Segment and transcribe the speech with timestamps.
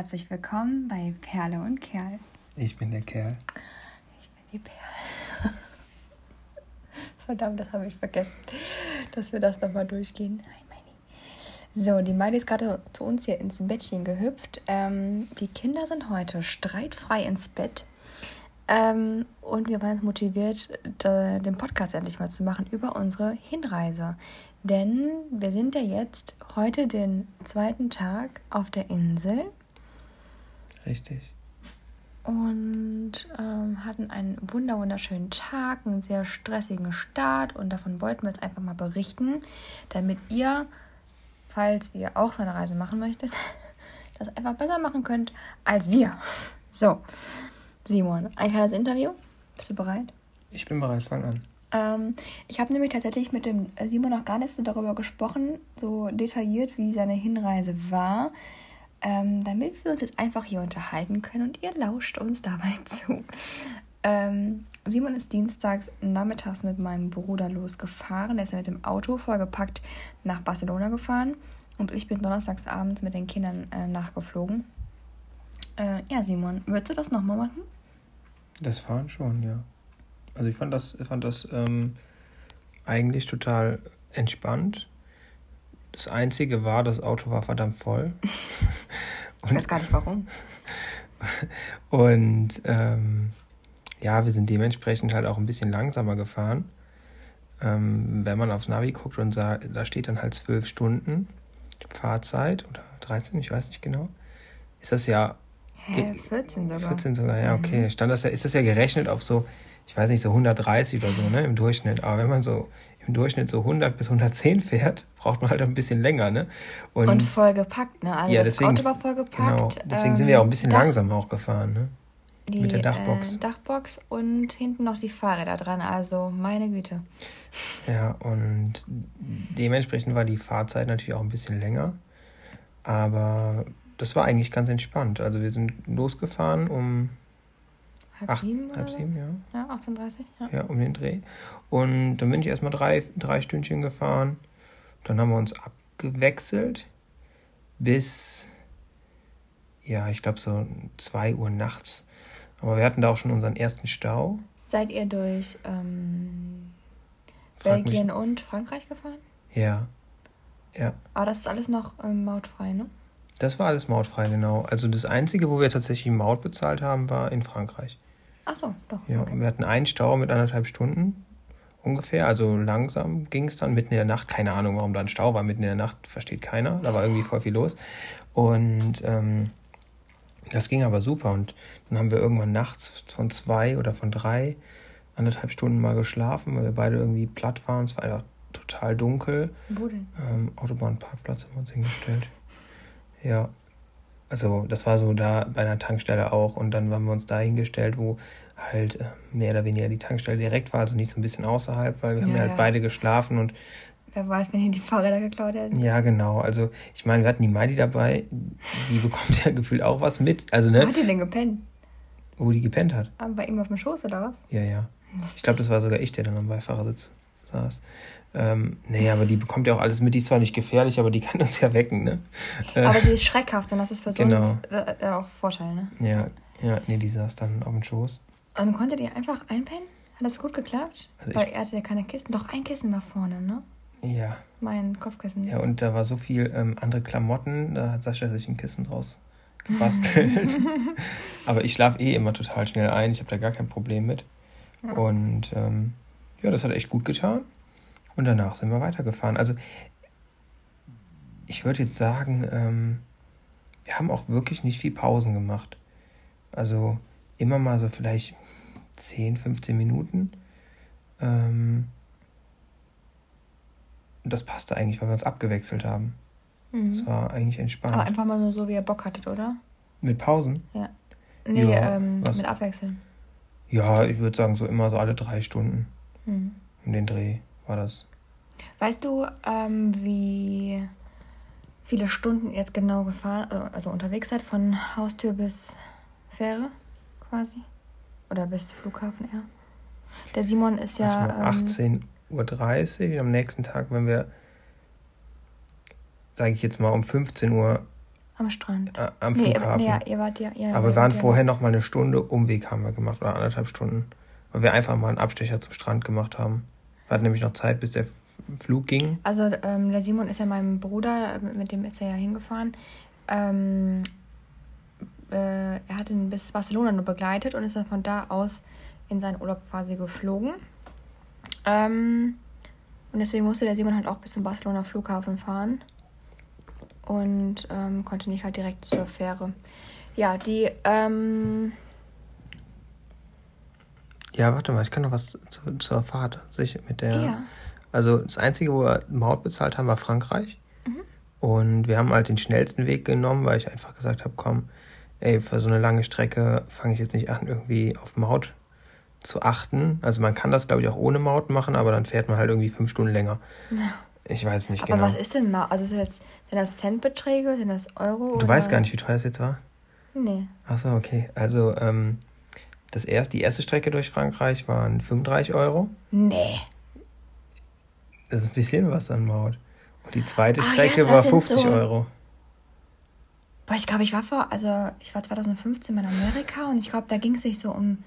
[0.00, 2.20] herzlich willkommen bei Perle und Kerl.
[2.56, 3.36] Ich bin der Kerl.
[4.18, 5.54] Ich bin die Perle.
[7.26, 8.38] Verdammt, das habe ich vergessen,
[9.12, 10.42] dass wir das nochmal durchgehen.
[11.74, 14.62] So, die Miley ist gerade zu uns hier ins Bettchen gehüpft.
[14.66, 17.84] Ähm, die Kinder sind heute streitfrei ins Bett.
[18.68, 24.16] Ähm, und wir waren motiviert, den Podcast endlich mal zu machen über unsere Hinreise.
[24.62, 29.44] Denn wir sind ja jetzt heute den zweiten Tag auf der Insel.
[30.86, 31.32] Richtig.
[32.22, 37.56] Und ähm, hatten einen wunderschönen Tag, einen sehr stressigen Start.
[37.56, 39.40] Und davon wollten wir jetzt einfach mal berichten,
[39.88, 40.66] damit ihr,
[41.48, 43.32] falls ihr auch so eine Reise machen möchtet,
[44.18, 45.32] das einfach besser machen könnt
[45.64, 46.18] als wir.
[46.72, 47.00] So,
[47.86, 49.12] Simon, ein kleines Interview.
[49.56, 50.12] Bist du bereit?
[50.52, 51.40] Ich bin bereit, fang an.
[51.72, 52.14] Ähm,
[52.48, 56.76] ich habe nämlich tatsächlich mit dem Simon noch gar nicht so darüber gesprochen, so detailliert,
[56.76, 58.32] wie seine Hinreise war,
[59.02, 63.24] ähm, damit wir uns jetzt einfach hier unterhalten können und ihr lauscht uns dabei zu.
[64.02, 68.38] Ähm, Simon ist dienstags nachmittags mit meinem Bruder losgefahren.
[68.38, 69.82] Er ist mit dem Auto vollgepackt
[70.24, 71.36] nach Barcelona gefahren
[71.78, 74.64] und ich bin donnerstags abends mit den Kindern äh, nachgeflogen.
[75.76, 77.62] Äh, ja, Simon, würdest du das nochmal machen?
[78.60, 79.60] Das Fahren schon, ja.
[80.34, 81.96] Also ich fand das, fand das ähm,
[82.84, 83.80] eigentlich total
[84.12, 84.88] entspannt.
[85.92, 88.12] Das Einzige war, das Auto war verdammt voll.
[89.44, 90.26] ich weiß gar nicht warum.
[91.90, 93.30] Und ähm,
[94.00, 96.64] ja, wir sind dementsprechend halt auch ein bisschen langsamer gefahren.
[97.60, 101.28] Ähm, wenn man aufs Navi guckt und sagt, da steht dann halt zwölf Stunden
[101.92, 104.08] Fahrzeit oder 13, ich weiß nicht genau,
[104.80, 105.34] ist das ja.
[105.74, 106.88] Hä, 14 sogar.
[106.88, 107.82] 14 sogar, ja, okay.
[107.82, 107.90] Mhm.
[107.90, 109.46] Stand das ja, ist das ja gerechnet auf so
[109.90, 112.04] ich weiß nicht, so 130 oder so, ne, im Durchschnitt.
[112.04, 112.68] Aber wenn man so
[113.10, 116.46] im Durchschnitt so 100 bis 110 fährt, braucht man halt ein bisschen länger, ne?
[116.94, 118.16] Und, und vollgepackt, ne?
[118.16, 119.36] Also ja, deswegen, das Auto war vollgepackt.
[119.36, 121.88] Genau, deswegen ähm, sind wir auch ein bisschen Dach, langsamer auch gefahren, ne?
[122.48, 123.36] Die, Mit der Dachbox.
[123.36, 127.00] Äh, Dachbox und hinten noch die Fahrräder dran, also meine Güte.
[127.86, 131.92] Ja, und dementsprechend war die Fahrzeit natürlich auch ein bisschen länger.
[132.82, 133.66] Aber
[133.98, 135.20] das war eigentlich ganz entspannt.
[135.20, 137.10] Also wir sind losgefahren um
[138.20, 138.70] Halb Acht, sieben?
[138.76, 139.60] Halb sieben, ja.
[139.60, 140.48] Ja, 18.30 ja.
[140.52, 141.20] Ja, um den Dreh.
[141.70, 144.38] Und dann bin ich erstmal drei, drei Stündchen gefahren.
[145.04, 146.86] Dann haben wir uns abgewechselt
[147.78, 148.46] bis,
[149.84, 150.66] ja, ich glaube so
[150.98, 152.04] 2 Uhr nachts.
[152.60, 154.38] Aber wir hatten da auch schon unseren ersten Stau.
[154.56, 156.72] Seid ihr durch ähm,
[157.64, 158.14] Belgien mich.
[158.14, 159.16] und Frankreich gefahren?
[159.54, 159.86] Ja.
[160.76, 160.92] Ja.
[161.14, 162.86] Aber das ist alles noch ähm, mautfrei, ne?
[163.38, 164.62] Das war alles mautfrei, genau.
[164.62, 167.98] Also das Einzige, wo wir tatsächlich Maut bezahlt haben, war in Frankreich.
[168.44, 169.00] Ach so, doch.
[169.08, 169.38] Ja, okay.
[169.38, 171.24] wir hatten einen Stau mit anderthalb Stunden
[171.82, 172.26] ungefähr.
[172.26, 174.28] Also langsam ging es dann mitten in der Nacht.
[174.28, 175.42] Keine Ahnung, warum da ein Stau war.
[175.42, 176.80] Mitten in der Nacht versteht keiner.
[176.82, 177.76] Da war irgendwie voll viel los.
[178.32, 179.50] Und ähm,
[180.52, 181.32] das ging aber super.
[181.32, 181.54] Und
[181.88, 184.56] dann haben wir irgendwann nachts von zwei oder von drei
[185.16, 187.84] anderthalb Stunden mal geschlafen, weil wir beide irgendwie platt waren.
[187.84, 189.50] Es war einfach total dunkel.
[189.68, 190.08] Wo denn?
[190.28, 192.26] Ähm, Autobahnparkplatz haben wir uns hingestellt.
[193.22, 193.50] Ja,
[194.30, 197.38] also das war so da bei einer Tankstelle auch und dann waren wir uns da
[197.40, 198.16] hingestellt, wo
[198.56, 202.02] halt äh, mehr oder weniger die Tankstelle direkt war, also nicht so ein bisschen außerhalb,
[202.02, 203.52] weil wir ja, haben ja halt beide geschlafen und
[204.12, 205.78] Wer weiß, wenn hier die Fahrräder geklaut hätten.
[205.78, 206.40] Ja, genau.
[206.40, 208.24] Also ich meine, wir hatten die Miley dabei,
[208.90, 210.52] die bekommt ja gefühlt auch was mit.
[210.52, 210.82] Also, ne?
[210.82, 211.60] Wo hat die denn gepennt?
[212.36, 213.12] Wo die gepennt hat.
[213.18, 214.42] Aber bei ihm auf dem Schoß oder was?
[214.48, 214.88] Ja, ja.
[215.36, 217.12] Ich glaube, das war sogar ich, der dann am Beifahrersitz
[217.50, 217.82] saß.
[218.32, 220.14] Ähm, nee, aber die bekommt ja auch alles mit.
[220.14, 222.18] Die ist zwar nicht gefährlich, aber die kann uns ja wecken, ne?
[222.74, 224.58] Aber äh, sie ist schreckhaft und das ist für so genau.
[224.70, 225.88] einen, äh, auch Vorteil, ne?
[226.00, 226.26] Ja,
[226.62, 228.20] ja, nee, die saß dann auf dem Schoß.
[228.58, 229.84] Und konntet ihr einfach einpennen?
[230.16, 231.08] Hat das gut geklappt?
[231.18, 232.32] Also Weil er hatte ja keine Kisten.
[232.32, 233.62] Doch ein Kissen war vorne, ne?
[234.02, 234.36] Ja.
[234.60, 235.44] Mein Kopfkissen.
[235.44, 238.84] Ja, und da war so viel ähm, andere Klamotten, da hat Sascha sich ein Kissen
[238.84, 239.18] draus
[239.64, 240.58] gebastelt.
[241.46, 243.12] aber ich schlafe eh immer total schnell ein.
[243.12, 244.24] Ich habe da gar kein Problem mit.
[244.82, 244.92] Ja.
[244.92, 245.94] Und ähm,
[246.42, 247.42] ja, das hat echt gut getan.
[248.16, 249.36] Und danach sind wir weitergefahren.
[249.36, 249.54] Also
[251.46, 252.98] ich würde jetzt sagen, ähm,
[253.84, 255.76] wir haben auch wirklich nicht viel Pausen gemacht.
[256.52, 256.98] Also
[257.38, 258.34] immer mal so vielleicht
[258.96, 260.30] 10, 15 Minuten.
[261.20, 261.88] Ähm,
[264.24, 266.14] das passte eigentlich, weil wir uns abgewechselt haben.
[266.72, 266.92] Mhm.
[266.92, 267.94] Das war eigentlich entspannt.
[267.94, 269.56] Aber einfach mal nur so, wie ihr Bock hattet, oder?
[270.00, 270.62] Mit Pausen?
[270.72, 270.90] Ja.
[271.46, 273.00] Nee, ja, ähm, mit Abwechseln.
[273.70, 275.86] Ja, ich würde sagen, so immer so alle drei Stunden.
[276.30, 276.54] Mhm.
[276.86, 278.06] Um den Dreh war das.
[278.78, 280.86] Weißt du, ähm, wie
[281.84, 285.76] viele Stunden jetzt genau gefahren, äh, also unterwegs seid von Haustür bis
[286.30, 286.68] Fähre
[287.28, 287.62] quasi?
[288.30, 289.42] Oder bis Flughafen eher?
[290.34, 291.26] Der Simon ist ja.
[291.26, 293.20] Also 18.30 Uhr.
[293.20, 294.28] Am nächsten Tag, wenn wir,
[296.34, 297.86] sage ich jetzt mal, um 15 Uhr
[298.36, 298.96] Am Strand.
[298.98, 299.80] Äh, am Nee, Flughafen.
[299.86, 302.70] ja, ihr wart ja- ja, Aber wir waren ja vorher noch mal eine Stunde Umweg
[302.70, 304.06] haben wir gemacht oder anderthalb Stunden,
[304.52, 306.64] weil wir einfach mal einen Abstecher zum Strand gemacht haben.
[307.06, 308.06] Wir hatten nämlich noch Zeit, bis der
[308.58, 309.18] Flug ging.
[309.22, 312.72] Also ähm, der Simon ist ja mein Bruder, mit mit dem ist er ja hingefahren.
[313.28, 314.02] Ähm,
[315.30, 318.62] äh, er hat ihn bis Barcelona nur begleitet und ist dann von da aus
[319.08, 320.54] in seinen Urlaub quasi geflogen.
[321.64, 322.34] Ähm,
[323.12, 325.80] und deswegen musste der Simon halt auch bis zum Barcelona Flughafen fahren
[327.06, 329.52] und ähm, konnte nicht halt direkt zur Fähre.
[330.16, 331.72] Ja, die, ähm,
[334.34, 337.20] Ja, warte mal, ich kann noch was zu, zur Fahrt sich mit der.
[337.20, 337.42] Ja.
[337.92, 340.60] Also das Einzige, wo wir Maut bezahlt haben, war Frankreich.
[341.40, 344.68] Und wir haben halt den schnellsten Weg genommen, weil ich einfach gesagt habe, komm,
[345.20, 348.52] ey, für so eine lange Strecke fange ich jetzt nicht an, irgendwie auf Maut
[349.22, 349.98] zu achten.
[350.02, 352.50] Also man kann das, glaube ich, auch ohne Maut machen, aber dann fährt man halt
[352.50, 353.38] irgendwie fünf Stunden länger.
[354.24, 355.08] Ich weiß nicht aber genau.
[355.08, 355.64] was ist denn mal?
[355.64, 358.28] Also ist das jetzt, sind das Centbeträge, sind das Euro?
[358.28, 358.48] du oder?
[358.48, 359.58] weißt gar nicht, wie teuer es jetzt war?
[360.14, 360.46] Nee.
[360.68, 361.30] Ach so, okay.
[361.34, 362.18] Also ähm,
[362.90, 365.88] das erst, die erste Strecke durch Frankreich waren 35 Euro.
[366.10, 366.60] Nee.
[368.30, 369.58] Das ist ein bisschen was an Maut.
[370.04, 372.06] Und die zweite ja, Strecke das war sind 50 so- Euro.
[373.66, 377.04] Boah, ich glaube, ich war vor, also ich war 2015 in Amerika und ich glaube,
[377.08, 377.98] da ging es sich so um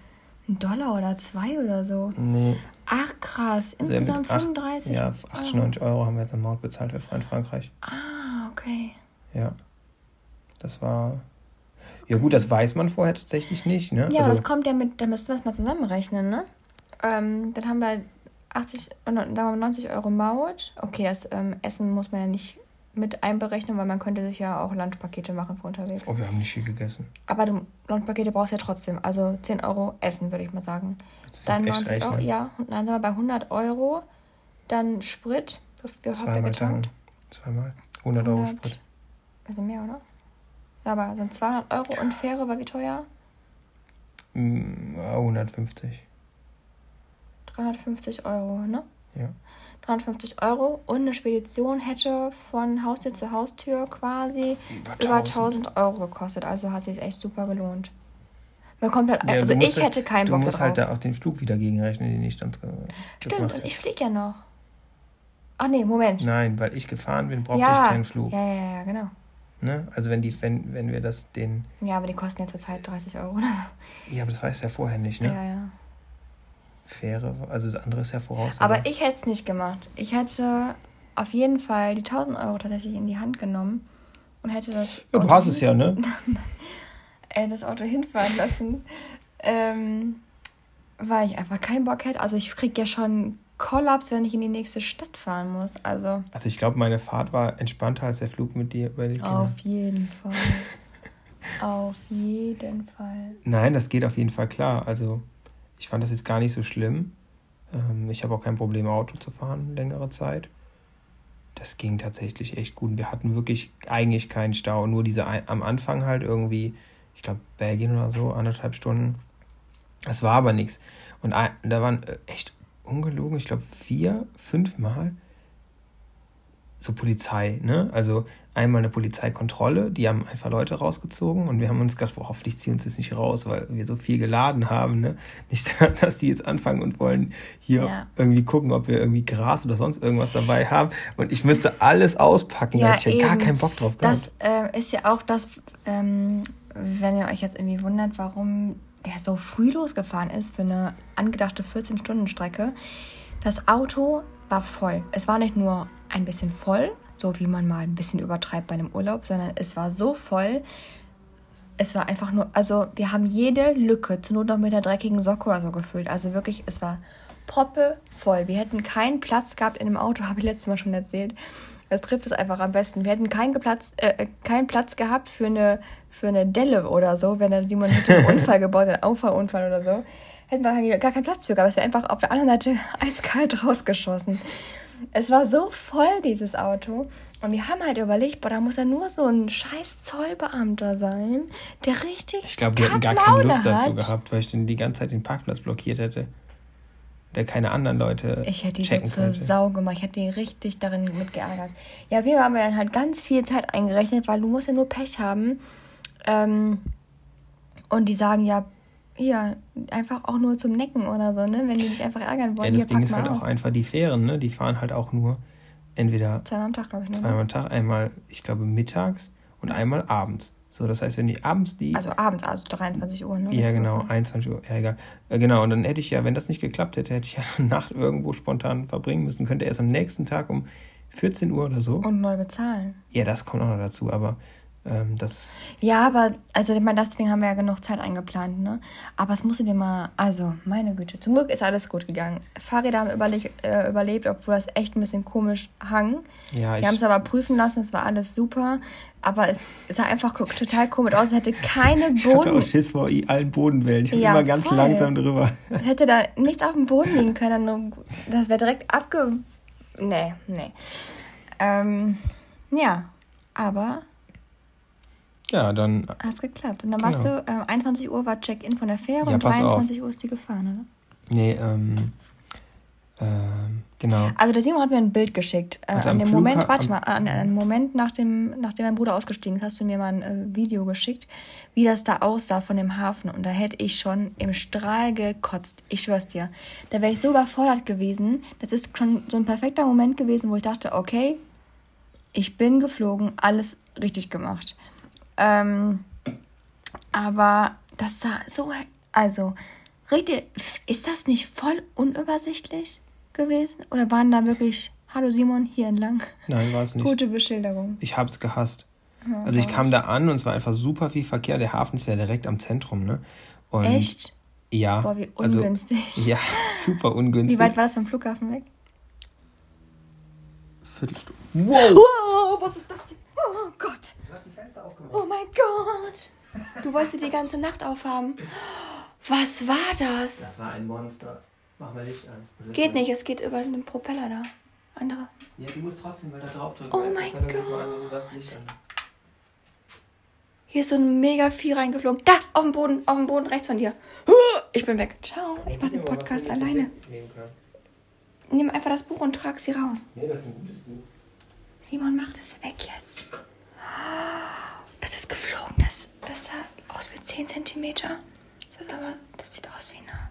[0.47, 2.11] einen Dollar oder zwei oder so.
[2.17, 5.15] Nee, Ach krass, also insgesamt acht- 35 Ja, Euro.
[5.31, 7.71] 98 Euro haben wir jetzt an Maut bezahlt für in Frankreich.
[7.79, 8.91] Ah, okay.
[9.33, 9.53] Ja.
[10.59, 11.21] Das war.
[12.07, 14.09] Ja, gut, das weiß man vorher tatsächlich nicht, ne?
[14.11, 16.43] Ja, also, das kommt ja mit, da müssten wir es mal zusammenrechnen, ne?
[17.01, 18.01] Ähm, dann haben wir
[18.53, 20.73] 80, äh, sagen wir mal 90 Euro Maut.
[20.81, 22.57] Okay, das ähm, Essen muss man ja nicht
[22.95, 26.07] mit einberechnen, weil man könnte sich ja auch Lunchpakete machen für unterwegs.
[26.07, 27.07] oh, wir haben nicht viel gegessen.
[27.25, 28.99] Aber du, Lunchpakete brauchst du ja trotzdem.
[29.01, 30.97] Also 10 Euro Essen, würde ich mal sagen.
[31.45, 32.29] Dann jetzt echt 90 Euro, rechnen?
[32.29, 32.49] ja.
[32.57, 34.03] Und dann sind wir bei 100 Euro.
[34.67, 35.59] Dann Sprit.
[36.05, 36.89] Ihr Zweimal tanken.
[37.31, 37.73] Zweimal.
[37.99, 38.57] 100 Euro 100.
[38.57, 38.79] Sprit.
[39.47, 39.99] Also mehr, oder?
[40.85, 43.05] Ja, aber dann 200 Euro und Fähre war wie teuer?
[44.33, 46.01] Mm, ja, 150.
[47.47, 48.83] 350 Euro, ne?
[49.15, 49.29] Ja.
[49.83, 55.67] 350 Euro und eine Spedition hätte von Haustür zu Haustür quasi Über über 1000.
[55.67, 56.45] 1000 Euro gekostet.
[56.45, 57.91] Also hat sich echt super gelohnt.
[58.79, 60.61] Man kommt halt, Ja, also du musst ich halt- hätte keinen Du Bock musst drauf.
[60.61, 62.51] halt da auch den Flug wieder gegenrechnen, den ich dann
[63.19, 64.35] Stimmt, und ich fliege ja noch.
[65.57, 66.23] Ach nee, Moment.
[66.23, 68.31] Nein, weil ich gefahren bin, brauchte ja, ich keinen Flug.
[68.33, 69.07] ja, ja, ja, genau.
[69.63, 69.87] Ne?
[69.95, 71.63] Also wenn die, wenn, wenn wir das den.
[71.79, 74.15] Ja, aber die kosten ja zurzeit 30 Euro oder so.
[74.15, 75.29] Ja, aber das weißt du ja vorher nicht, ne?
[75.29, 75.69] Ja, ja.
[76.85, 78.59] Fähre, also das andere ist ja voraus.
[78.59, 79.89] Aber ich hätte es nicht gemacht.
[79.95, 80.75] Ich hätte
[81.15, 83.87] auf jeden Fall die 1000 Euro tatsächlich in die Hand genommen
[84.41, 85.95] und hätte das, Ja, du hast es ja, ne?
[87.29, 88.83] äh, das Auto hinfahren lassen,
[89.39, 90.17] ähm,
[90.97, 92.19] weil ich einfach keinen Bock hätte.
[92.19, 95.75] Also ich krieg ja schon Kollaps, wenn ich in die nächste Stadt fahren muss.
[95.83, 99.21] Also Also ich glaube, meine Fahrt war entspannter als der Flug mit dir bei den
[99.21, 99.47] Kindern.
[99.47, 100.31] auf jeden Fall.
[101.61, 103.35] auf jeden Fall.
[103.43, 104.87] Nein, das geht auf jeden Fall klar.
[104.87, 105.21] Also
[105.79, 107.13] ich fand das jetzt gar nicht so schlimm.
[107.73, 110.49] Ähm, ich habe auch kein Problem, Auto zu fahren, längere Zeit.
[111.55, 112.97] Das ging tatsächlich echt gut.
[112.97, 114.87] Wir hatten wirklich eigentlich keinen Stau.
[114.87, 116.73] Nur diese am Anfang halt irgendwie,
[117.15, 119.15] ich glaube, Belgien oder so, anderthalb Stunden.
[120.05, 120.79] Das war aber nichts.
[121.21, 122.53] Und da waren äh, echt
[122.83, 125.13] ungelogen, ich glaube, vier, fünf Mal
[126.79, 127.89] so Polizei, ne?
[127.93, 132.27] Also einmal eine Polizeikontrolle, die haben einfach Leute rausgezogen und wir haben uns gedacht, boah,
[132.27, 135.15] hoffentlich ziehen uns das nicht raus, weil wir so viel geladen haben, ne?
[135.49, 138.07] Nicht, dass die jetzt anfangen und wollen hier Ja.
[138.17, 140.89] irgendwie gucken, ob wir irgendwie Gras oder sonst irgendwas dabei haben.
[141.15, 144.17] Und ich müsste alles auspacken, da Ja, hätte ich ja gar keinen Bock drauf gehabt.
[144.17, 145.47] Das äh, ist ja auch das,
[145.85, 146.43] ähm,
[146.75, 151.63] wenn ihr euch jetzt irgendwie wundert, warum der so früh losgefahren ist für eine angedachte
[151.63, 152.73] 14-Stunden-Strecke.
[153.43, 155.03] Das Auto war voll.
[155.11, 158.75] Es war nicht nur ein bisschen voll, so wie man mal ein bisschen übertreibt bei
[158.75, 160.63] einem Urlaub, sondern es war so voll.
[161.77, 165.19] Es war einfach nur, also wir haben jede Lücke zur Not noch mit einer dreckigen
[165.19, 166.07] Socke oder so gefüllt.
[166.07, 166.99] Also wirklich, es war
[167.47, 168.47] proppe voll.
[168.47, 171.35] Wir hätten keinen Platz gehabt in dem Auto, habe ich letztes Mal schon erzählt.
[171.93, 173.05] Das trifft es einfach am besten.
[173.05, 177.39] Wir hätten keinen, Platz, äh, keinen Platz gehabt für eine, für eine Delle oder so,
[177.39, 180.03] wenn der Simon hätte einen Unfall gebaut, einen Auffahrunfall oder so.
[180.47, 181.69] Hätten wir gar keinen Platz für gehabt.
[181.69, 184.41] Es wäre einfach auf der anderen Seite eiskalt rausgeschossen.
[185.11, 187.05] Es war so voll, dieses Auto.
[187.41, 191.41] Und wir haben halt überlegt, boah, da muss ja nur so ein scheiß Zollbeamter sein,
[191.85, 192.41] der richtig.
[192.43, 195.11] Ich glaube, die hätten gar keine Lust dazu gehabt, weil ich dann die ganze Zeit
[195.11, 196.25] den Parkplatz blockiert hätte.
[197.35, 199.39] Der keine anderen Leute Ich hätte die so checken zur könnte.
[199.39, 199.95] Sau gemacht.
[199.97, 201.71] Ich hätte die richtig darin mitgeärgert.
[202.09, 204.87] Ja, wir haben ja dann halt ganz viel Zeit eingerechnet, weil du musst ja nur
[204.87, 205.59] Pech haben.
[206.27, 206.79] Ähm,
[207.89, 208.65] und die sagen ja,
[209.15, 209.57] hier,
[209.91, 211.63] einfach auch nur zum Necken oder so, ne?
[211.67, 213.41] Wenn die dich einfach ärgern wollen, Ja, das Ding pack ist halt aus.
[213.41, 214.39] auch einfach die Fähren, ne?
[214.39, 215.37] Die fahren halt auch nur
[215.95, 217.17] entweder Zweimal am Tag, glaube ich, ne?
[217.19, 220.53] zweimal am Tag, einmal, ich glaube, mittags und einmal abends.
[220.73, 221.93] So, das heißt, wenn die abends die.
[221.93, 223.53] Also abends, also 23 Uhr, ne?
[223.53, 224.07] Ja, genau, so.
[224.09, 224.97] 21 Uhr, ja, egal.
[225.29, 227.43] Äh, Genau, und dann hätte ich ja, wenn das nicht geklappt hätte, hätte ich ja
[227.59, 230.65] eine Nacht irgendwo spontan verbringen müssen, könnte erst am nächsten Tag um
[231.09, 231.97] 14 Uhr oder so.
[231.97, 232.95] Und neu bezahlen.
[233.11, 234.37] Ja, das kommt auch noch dazu, aber
[234.85, 235.55] ähm, das.
[235.79, 238.79] Ja, aber, also ich meine, deswegen haben wir ja genug Zeit eingeplant, ne?
[239.15, 242.41] Aber es musste dir mal, also, meine Güte, zum Glück ist alles gut gegangen.
[242.59, 246.17] Fahrräder haben überle äh, überlebt, obwohl das echt ein bisschen komisch hang.
[246.51, 246.77] Ja.
[246.79, 248.79] Wir haben es aber prüfen lassen, es war alles super.
[249.21, 251.27] Aber es sah einfach total komisch aus.
[251.27, 254.03] Es hätte keine Ich hatte auch Boden, Schiss vor allen Bodenwellen.
[254.03, 254.75] Ich bin Ja, immer ganz voll.
[254.75, 255.49] langsam drüber.
[255.69, 257.93] hätte da nichts auf dem Boden liegen können.
[258.29, 259.31] Das wäre direkt abge...
[259.97, 260.71] Nee, nee.
[261.59, 262.17] Ähm,
[262.71, 263.05] ja,
[263.53, 264.01] aber
[265.53, 266.07] Ja, dann.
[266.21, 266.83] hat's geklappt.
[266.83, 267.41] Und dann warst Genau.
[267.41, 269.69] du, ähm, 21 Uhr war Check-in von der Fähre Ja, und pass auf.
[269.73, 270.85] 23 Uhr ist die gefahren,
[271.29, 271.35] oder?
[271.35, 272.11] Nee, ähm.
[273.21, 274.29] Ähm, genau.
[274.35, 275.79] Also der Simon hat mir ein Bild geschickt.
[275.87, 279.57] Äh, an dem Flugha- Moment, warte mal, an einem Moment, nachdem, nachdem mein Bruder ausgestiegen
[279.57, 281.27] ist, hast du mir mal ein äh, Video geschickt,
[281.75, 283.29] wie das da aussah von dem Hafen.
[283.29, 285.83] Und da hätte ich schon im Strahl gekotzt.
[285.89, 286.49] Ich schwör's dir.
[286.89, 288.41] Da wäre ich so überfordert gewesen.
[288.59, 291.37] Das ist schon so ein perfekter Moment gewesen, wo ich dachte, okay,
[292.33, 294.75] ich bin geflogen, alles richtig gemacht.
[295.37, 296.03] Ähm,
[297.11, 298.71] aber das sah so,
[299.11, 299.53] also,
[300.11, 300.43] richtig,
[300.87, 303.01] ist das nicht voll unübersichtlich
[303.33, 303.85] gewesen?
[303.91, 306.21] Oder waren da wirklich, hallo Simon, hier entlang?
[306.47, 307.03] Nein, war es nicht.
[307.03, 307.97] Gute Beschilderung.
[307.99, 308.85] Ich hab's gehasst.
[309.29, 311.57] Ja, Also ich kam da an und es war einfach super viel Verkehr.
[311.57, 313.19] Der Hafen ist ja direkt am Zentrum, ne?
[313.69, 314.33] Und Echt?
[314.71, 315.01] Ja.
[315.01, 316.27] Boah, wie also- ungünstig.
[316.27, 316.37] ja,
[316.85, 317.57] super ungünstig.
[317.57, 318.63] Wie weit war das vom Flughafen weg?
[320.99, 321.33] Viertelstunde.
[321.53, 321.95] Wow!
[321.95, 323.17] Wow, was ist das denn?
[323.37, 324.13] Oh Gott.
[324.27, 325.13] Du hast die Fenster aufgemacht.
[325.13, 326.29] Oh mein Gott.
[326.83, 328.35] Du wolltest die ganze Nacht aufhaben.
[329.27, 330.39] Was war das?
[330.39, 331.41] Das war ein Monster.
[331.79, 332.47] Mach mal Licht an.
[332.73, 334.41] Geht nicht, es geht über den Propeller da.
[334.95, 335.27] Andere.
[335.57, 336.95] Ja, du musst trotzdem mal da drauf drücken.
[336.95, 338.21] Oh mein Gott.
[340.67, 342.23] Hier ist so ein mega Vieh reingeflogen.
[342.25, 343.93] Da, auf dem Boden, auf dem Boden rechts von dir.
[344.71, 345.17] Ich bin weg.
[345.21, 346.89] Ciao, ich mache den Podcast alleine.
[348.51, 350.09] Nimm einfach das Buch und trag sie raus.
[350.15, 351.03] Nee, das ist ein gutes Buch.
[351.81, 353.25] Simon, mach das weg jetzt.
[353.31, 354.52] Das
[355.23, 355.75] ist geflogen.
[355.77, 357.93] Das, das sah aus wie 10 cm.
[357.93, 360.29] Das, aber, das sieht aus wie eine.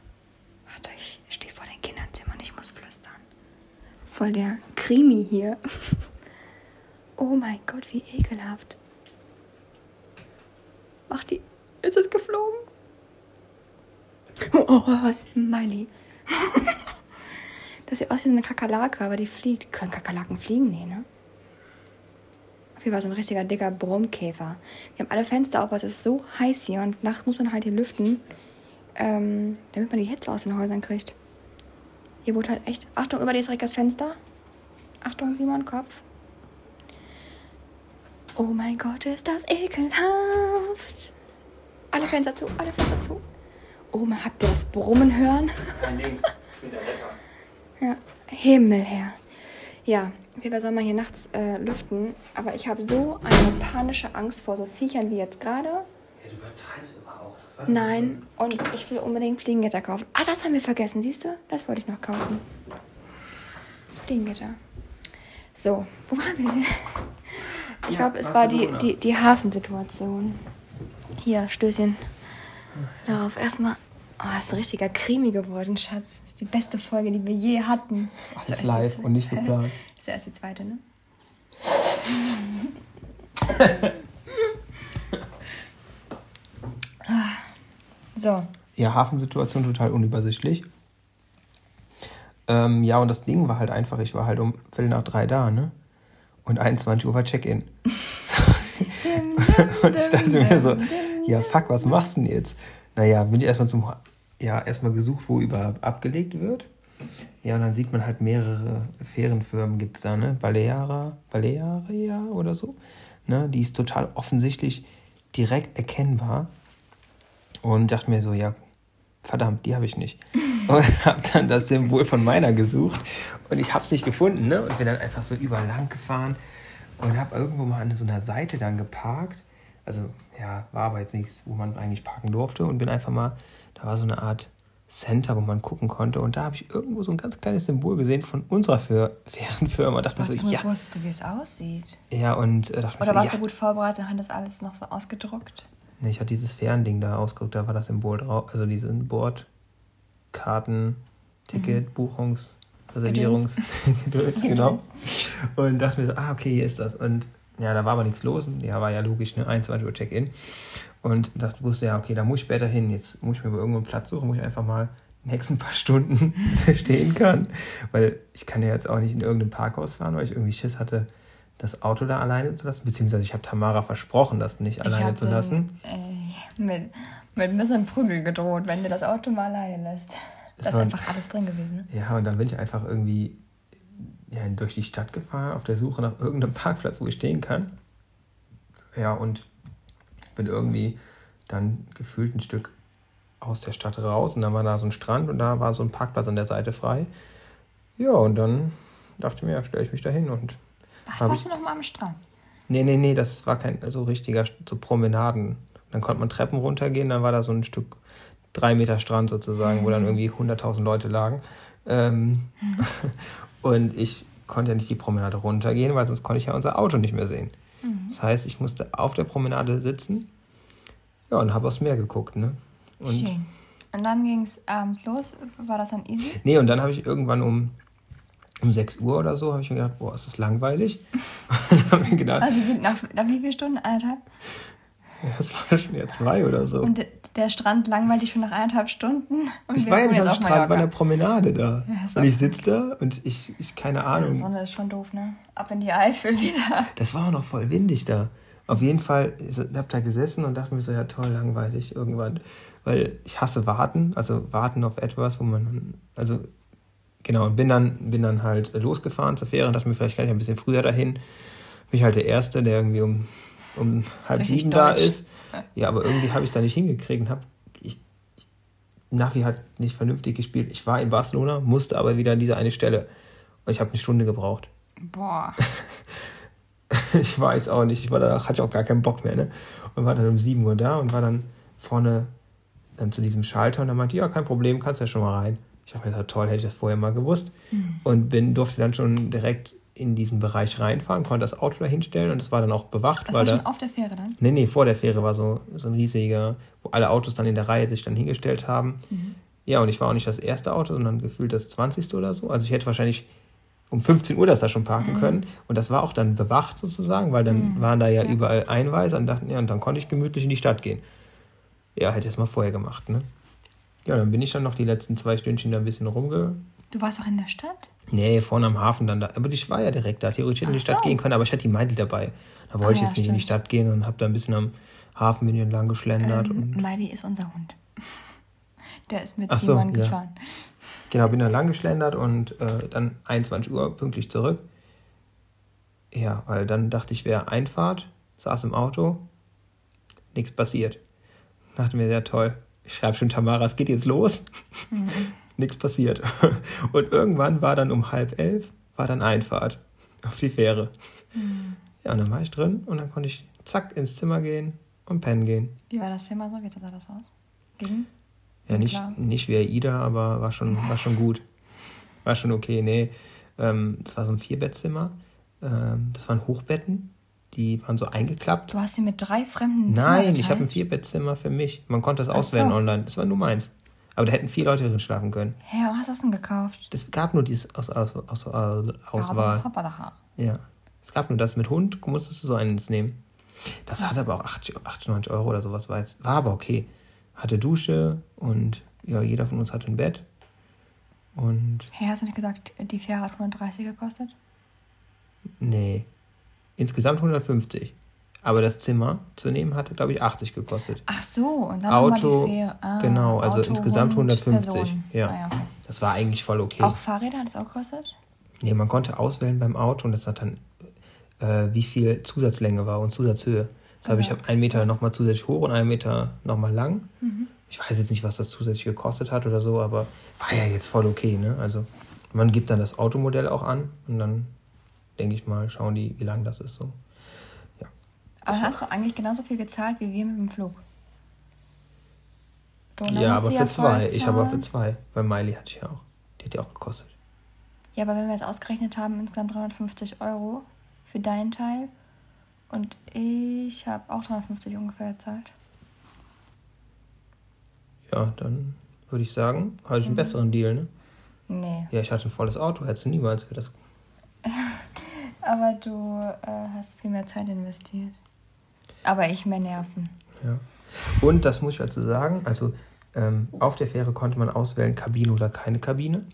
[0.71, 3.15] Warte, ich stehe vor dem Kinderzimmer und ich muss flüstern.
[4.05, 5.59] Voll der Krimi hier.
[7.19, 8.77] Oh mein Gott, wie ekelhaft.
[11.09, 11.41] Mach die.
[11.83, 12.59] Ist es geflogen?
[14.55, 15.27] Oh, oh, was?
[15.35, 15.87] Miley.
[17.87, 19.71] Das sieht aus wie so eine Kakerlake, aber die fliegt.
[19.71, 20.71] Können Kakerlaken fliegen?
[20.71, 21.05] Nee, ne?
[22.85, 24.57] Jeden Fall so ein richtiger dicker Brummkäfer.
[24.97, 27.53] Wir haben alle Fenster auf, aber es ist so heiß hier und nachts muss man
[27.53, 28.21] halt hier lüften,
[28.97, 31.15] ähm, damit man die Hitze aus den Häusern kriegt.
[32.25, 32.87] Hier wurde halt echt.
[32.95, 34.17] Achtung, über dir ist direkt das Fenster.
[35.03, 36.03] Achtung, Simon, Kopf.
[38.37, 41.13] Oh mein Gott, ist das ekelhaft.
[41.91, 43.21] Alle Fenster zu, alle Fenster zu.
[43.93, 45.51] Oh man, habt ihr das Brummen hören?
[45.83, 46.19] Kein Ding.
[46.55, 47.11] Ich bin der Retter.
[47.81, 47.97] Ja,
[48.27, 49.13] Himmel her.
[49.85, 54.41] Ja, Fall soll man hier nachts äh, lüften, aber ich habe so eine panische Angst
[54.41, 55.69] vor so Viechern wie jetzt gerade.
[55.69, 55.75] Ja,
[56.29, 57.37] du übertreibst aber auch.
[57.45, 60.07] Das war Nein, und ich will unbedingt Fliegengitter kaufen.
[60.15, 61.37] Ah, das haben wir vergessen, siehst du?
[61.49, 62.41] Das wollte ich noch kaufen.
[64.07, 64.51] Fliegengitter.
[65.55, 66.65] So, wo waren wir denn?
[67.89, 70.39] Ich Ja, glaube, es war die, die, die Hafensituation.
[71.19, 71.97] Hier, Stößchen.
[73.09, 73.75] Darauf erstmal.
[74.25, 76.21] Oh, das ist ein richtiger Krimi geworden, Schatz.
[76.23, 78.09] Das ist die beste Folge, die wir je hatten.
[78.45, 79.71] So, erst die live und nicht geplant.
[79.99, 80.79] Ist ja erst die zweite, ne?
[88.15, 90.63] So, Ja, Hafensituation total unübersichtlich.
[92.47, 95.27] Ähm, ja, und das Ding war halt einfach, ich war halt um Viertel nach drei
[95.27, 95.73] da, ne?
[96.45, 97.65] Und 21 Uhr war Check-in.
[99.83, 100.77] und ich dachte mir so,
[101.27, 102.57] ja, fuck, was machst du denn jetzt?
[102.95, 103.91] Naja, bin ich erstmal zum,
[104.43, 106.67] ja, erstmal gesucht, wo überhaupt abgelegt wird.
[107.43, 110.37] Ja, und dann sieht man halt mehrere Fährenfirmen gibt's da, ne?
[110.41, 112.77] Baleara, Balearia oder so.
[113.27, 113.49] Ne?
[113.49, 114.85] Die ist total offensichtlich
[115.37, 116.49] direkt erkennbar.
[117.63, 118.55] Und dachte mir so, ja,
[119.23, 120.19] verdammt, die habe ich nicht.
[120.69, 123.01] Und habe dann das Symbol von meiner gesucht
[123.51, 124.47] und ich habe es nicht gefunden.
[124.47, 124.63] Ne?
[124.63, 126.37] Und bin dann einfach so überall lang gefahren
[126.99, 129.43] und habe irgendwo mal an so einer Seite dann geparkt.
[129.85, 130.03] Also
[130.39, 133.37] ja, war aber jetzt nichts, wo man eigentlich parken durfte und bin einfach mal,
[133.83, 134.49] da war so eine Art
[134.87, 137.97] Center, wo man gucken konnte und da habe ich irgendwo so ein ganz kleines Symbol
[137.97, 140.03] gesehen von unserer Fir Fährenfirma.
[140.03, 141.99] Dachte mir so, ja, wusstest du, wie es aussieht?
[142.11, 143.39] ja und äh, dachte mir Oder so, warst ja.
[143.39, 145.67] du gut vorbereitet und hast das alles noch so ausgedruckt?
[146.01, 150.97] Nee, ich hatte dieses Fernding da ausgedruckt, da war das Symbol drauf, also diese Bordkarten,
[151.47, 152.57] Ticket, Buchungs,
[152.95, 153.57] Reservierungs,
[154.05, 154.81] Gedöns, genau.
[155.57, 156.95] Und dachte mir so, ah, okay, hier ist das.
[156.95, 157.27] Und
[157.59, 158.49] ja, da war aber nichts los.
[158.61, 159.47] Ja, war ja logisch, ne?
[159.47, 160.31] 21 Uhr Check-in.
[161.03, 162.91] Und da wusste ja, okay, da muss ich später hin.
[162.91, 164.89] Jetzt muss ich mir aber irgendwo einen Platz suchen, wo ich einfach mal
[165.25, 166.33] die nächsten paar Stunden
[166.75, 167.49] stehen kann.
[167.91, 170.79] Weil ich kann ja jetzt auch nicht in irgendein Parkhaus fahren, weil ich irgendwie Schiss
[170.79, 171.07] hatte,
[171.59, 172.85] das Auto da alleine zu lassen.
[172.85, 175.81] Beziehungsweise ich habe Tamara versprochen, das nicht Ich alleine zu lassen.
[175.83, 176.93] Äh, mit,
[177.35, 180.11] mit ein bisschen Prügel gedroht, wenn du das Auto mal alleine lässt.
[180.59, 181.77] Da ist einfach alles drin gewesen.
[181.77, 181.87] Ne?
[181.93, 183.37] Ja, und dann bin ich einfach irgendwie
[184.31, 187.73] ja, durch die Stadt gefahren, auf der Suche nach irgendeinem Parkplatz, wo ich stehen kann.
[188.97, 189.45] Ja, und
[190.35, 190.99] bin irgendwie
[191.49, 192.71] dann gefühlt ein Stück
[193.41, 195.83] aus der Stadt raus und dann war da so ein Strand und da war so
[195.83, 197.07] ein Parkplatz an der Seite frei.
[197.99, 198.73] Ja, und dann
[199.19, 200.57] dachte ich mir, ja, stelle ich mich da hin und
[201.07, 202.15] Ach, warst du noch mal am Strand?
[202.69, 205.57] Nee, nee, nee, das war kein so richtiger, so Promenaden.
[205.91, 207.97] Dann konnte man Treppen runtergehen, dann war da so ein Stück
[208.53, 211.43] drei Meter Strand sozusagen, wo dann irgendwie 100.000 Leute lagen.
[211.87, 212.41] Ähm,
[213.63, 216.97] und ich konnte ja nicht die Promenade runtergehen, weil sonst konnte ich ja unser Auto
[216.97, 217.51] nicht mehr sehen.
[218.09, 220.29] Das heißt, ich musste auf der Promenade sitzen,
[221.31, 222.53] ja, und habe aufs Meer geguckt, ne?
[222.99, 223.47] Und, Schön.
[223.93, 225.37] Und dann ging es abends los.
[225.59, 226.31] War das dann easy?
[226.45, 227.71] nee, und dann habe ich irgendwann um,
[228.63, 231.01] um 6 Uhr oder so, habe ich mir gedacht, boah, ist das langweilig.
[231.71, 233.79] und dann habe ich gedacht, Also nach, nach wie viele Stunden?
[233.79, 234.19] Eineinhalb?
[235.39, 236.81] das war schon ja zwei oder so.
[236.83, 239.49] Und de- der Strand langweilt dich schon nach eineinhalb Stunden?
[239.67, 240.97] Und Ich war ja nicht am Strand, war an der Mallorca.
[240.97, 241.85] Promenade da.
[241.89, 244.37] Ja, und ich sitze da und ich, ich keine Die Ahnung.
[244.37, 245.35] Sonne ist schon doof, ne?
[245.55, 246.87] Ab in die Eifel wieder.
[246.97, 248.29] Das war auch noch voll windig da.
[248.67, 252.41] Auf jeden Fall, ich hab da gesessen und dachte mir so, ja toll, langweilig irgendwann.
[252.85, 256.41] Weil ich hasse warten, also warten auf etwas, wo man, also
[257.23, 260.25] genau, und bin dann, bin dann halt losgefahren zur Fähre und dachte mir, vielleicht kann
[260.27, 261.15] ich ein bisschen früher dahin.
[261.15, 261.21] Bin
[261.93, 263.27] ich halt der Erste, der irgendwie um,
[263.77, 265.03] um halb Richtig sieben da deutsch.
[265.03, 265.29] ist.
[265.75, 267.43] Ja, aber irgendwie habe ich es da nicht hingekriegt und habe,
[267.81, 267.99] ich,
[269.11, 270.69] Navi hat nicht vernünftig gespielt.
[270.71, 273.07] Ich war in Barcelona, musste aber wieder an diese eine Stelle.
[273.65, 274.69] Und ich habe eine Stunde gebraucht.
[275.01, 275.55] Boah.
[277.21, 278.05] ich weiß auch nicht.
[278.05, 279.51] Ich war danach, hatte auch gar keinen Bock mehr, ne?
[279.95, 281.45] Und war dann um 7 Uhr da und war dann
[281.79, 282.27] vorne
[282.97, 285.59] dann zu diesem Schalter und dann meinte, ja, kein Problem, kannst ja schon mal rein.
[285.87, 287.53] Ich dachte mir, das war toll, hätte ich das vorher mal gewusst.
[288.05, 292.31] Und bin, durfte dann schon direkt in diesen Bereich reinfahren, konnte das Auto da hinstellen
[292.31, 293.57] und es war dann auch bewacht, Das weil war da.
[293.59, 294.35] schon auf der Fähre dann?
[294.41, 297.55] Nee, nee, vor der Fähre war so, so ein riesiger, wo alle Autos dann in
[297.55, 299.01] der Reihe sich dann hingestellt haben.
[299.67, 302.15] Ja, und ich war auch nicht das erste Auto, sondern gefühlt das 20.
[302.15, 302.49] oder so.
[302.51, 303.27] Also ich hätte wahrscheinlich
[303.91, 305.45] um 15 Uhr das da schon parken können.
[305.69, 308.31] Und das war auch dann bewacht sozusagen, weil dann waren da ja, Ja.
[308.31, 311.01] überall Einweiser und dachten, ja, und dann konnte ich gemütlich in die Stadt gehen.
[311.95, 313.21] Ja, hätte ich es mal vorher gemacht, ne?
[314.07, 316.55] Ja, dann bin ich dann noch die letzten zwei Stündchen da ein bisschen rumge...
[316.93, 317.89] Du warst doch in der Stadt?
[318.11, 319.31] Nee, vorne am Hafen dann da.
[319.35, 320.31] Aber ich war ja direkt da.
[320.31, 321.09] Theoretisch hätte ich in die Stadt so.
[321.09, 322.31] gehen können, aber ich hatte die Meindl dabei.
[322.71, 323.61] Da wollte Ah, ich ja, jetzt nicht in die stimmt.
[323.61, 324.73] Stadt gehen und habe da ein bisschen am
[325.15, 326.49] Hafen bin ich entlang geschlendert.
[326.51, 327.75] und Ähm, Miley ist unser Hund.
[329.11, 330.03] Der ist mit Ach so, Simon ja.
[330.05, 330.29] gefahren.
[331.11, 334.59] Genau, bin dann lang geschlendert und äh, dann 21 Uhr pünktlich zurück.
[336.15, 338.07] Ja, weil dann dachte ich, wäre Einfahrt,
[338.39, 339.19] saß im Auto,
[340.35, 340.99] nichts passiert.
[341.77, 342.55] Dachte mir, sehr toll.
[342.85, 344.45] Ich schreibe schon Tamara, es geht jetzt los.
[345.57, 346.23] Nichts passiert.
[346.93, 349.79] Und irgendwann war dann um halb elf, war dann Einfahrt
[350.27, 350.91] auf die Fähre.
[352.05, 354.75] Ja, und dann war ich drin und dann konnte ich zack ins Zimmer gehen
[355.07, 355.71] und pennen gehen.
[355.89, 356.57] Wie war das Zimmer so?
[356.63, 357.25] Wie sah das aus?
[357.79, 358.07] Ging?
[358.69, 359.13] Ja, nicht, Klar.
[359.17, 361.41] nicht wie Aida, aber war schon, war schon gut.
[362.25, 362.83] War schon okay.
[362.83, 363.11] Nee,
[363.59, 365.13] ähm, das war so ein Vierbettzimmer.
[365.63, 367.11] Ähm, das waren Hochbetten.
[367.55, 368.73] Die waren so eingeklappt.
[368.73, 371.85] Du hast sie mit drei fremden Nein, ich habe ein Vierbettzimmer für mich.
[371.89, 372.77] Man konnte das Ach auswählen so.
[372.77, 373.03] online.
[373.05, 373.71] Das war nur meins.
[374.15, 375.55] Aber da hätten vier Leute drin schlafen können.
[375.65, 376.89] Hä, was hast du das denn gekauft?
[376.91, 379.63] Das gab nur dieses aus, aus, aus, aus, Auswahl.
[380.37, 380.59] Ja.
[381.01, 383.23] Es gab nur das mit Hund, musstest du so eins nehmen.
[383.87, 385.89] Das hatte aber auch 80, 98 Euro oder sowas.
[385.89, 386.87] War, jetzt, war aber okay.
[387.35, 390.23] Hatte Dusche und ja, jeder von uns hatte ein Bett.
[391.35, 394.29] Und Hä, hast du nicht gesagt, die Fähre hat 130 gekostet?
[395.59, 396.05] nee,
[396.77, 397.95] insgesamt 150.
[398.43, 401.03] Aber das Zimmer zu nehmen hatte, glaube ich, 80 gekostet.
[401.07, 402.49] Ach so, und dann Auto.
[402.81, 404.73] Ah, genau, also Auto, insgesamt Hund, 150.
[404.73, 405.05] Person.
[405.13, 405.29] Ja.
[405.29, 405.51] Ah, ja.
[405.87, 406.83] Das war eigentlich voll okay.
[406.83, 408.17] Auch Fahrräder hat es auch gekostet?
[408.61, 410.59] Nee, man konnte auswählen beim Auto und das hat dann,
[411.41, 413.69] äh, wie viel Zusatzlänge war und Zusatzhöhe.
[414.01, 417.03] Das habe ich habe einen Meter nochmal zusätzlich hoch und einen Meter nochmal lang.
[417.21, 417.47] Mhm.
[417.71, 420.07] Ich weiß jetzt nicht, was das zusätzlich gekostet hat oder so, aber
[420.39, 421.57] war ja jetzt voll okay, ne?
[421.61, 421.87] Also
[422.33, 424.47] man gibt dann das Automodell auch an und dann
[425.19, 426.93] denke ich mal, schauen die, wie lang das ist so.
[428.45, 430.75] Aber hast du eigentlich genauso viel gezahlt wie wir mit dem Flug?
[432.97, 434.07] Dann ja, aber für zwei.
[434.07, 436.01] voll Ich habe aber für zwei, weil Miley hatte ich ja auch.
[436.41, 437.09] Die hat ja auch gekostet.
[437.95, 440.63] Ja, aber wenn wir es ausgerechnet haben, insgesamt 350 Euro
[441.05, 441.89] für deinen Teil.
[442.69, 445.53] Und ich habe auch 350 ungefähr gezahlt.
[448.13, 448.75] Ja, dann
[449.11, 450.09] würde ich sagen, hatte ich Mhm.
[450.11, 450.87] einen besseren Deal, ne?
[451.49, 451.87] Nee.
[451.91, 453.73] Ja, ich hatte ein volles Auto, hättest du niemals für das.
[455.43, 458.13] Aber du äh, hast viel mehr Zeit investiert.
[459.05, 460.09] Aber ich mehr Nerven.
[460.45, 460.59] Ja.
[461.21, 462.73] Und das muss ich dazu sagen, also
[463.15, 466.25] ähm, auf der Fähre konnte man auswählen, Kabine oder keine Kabine.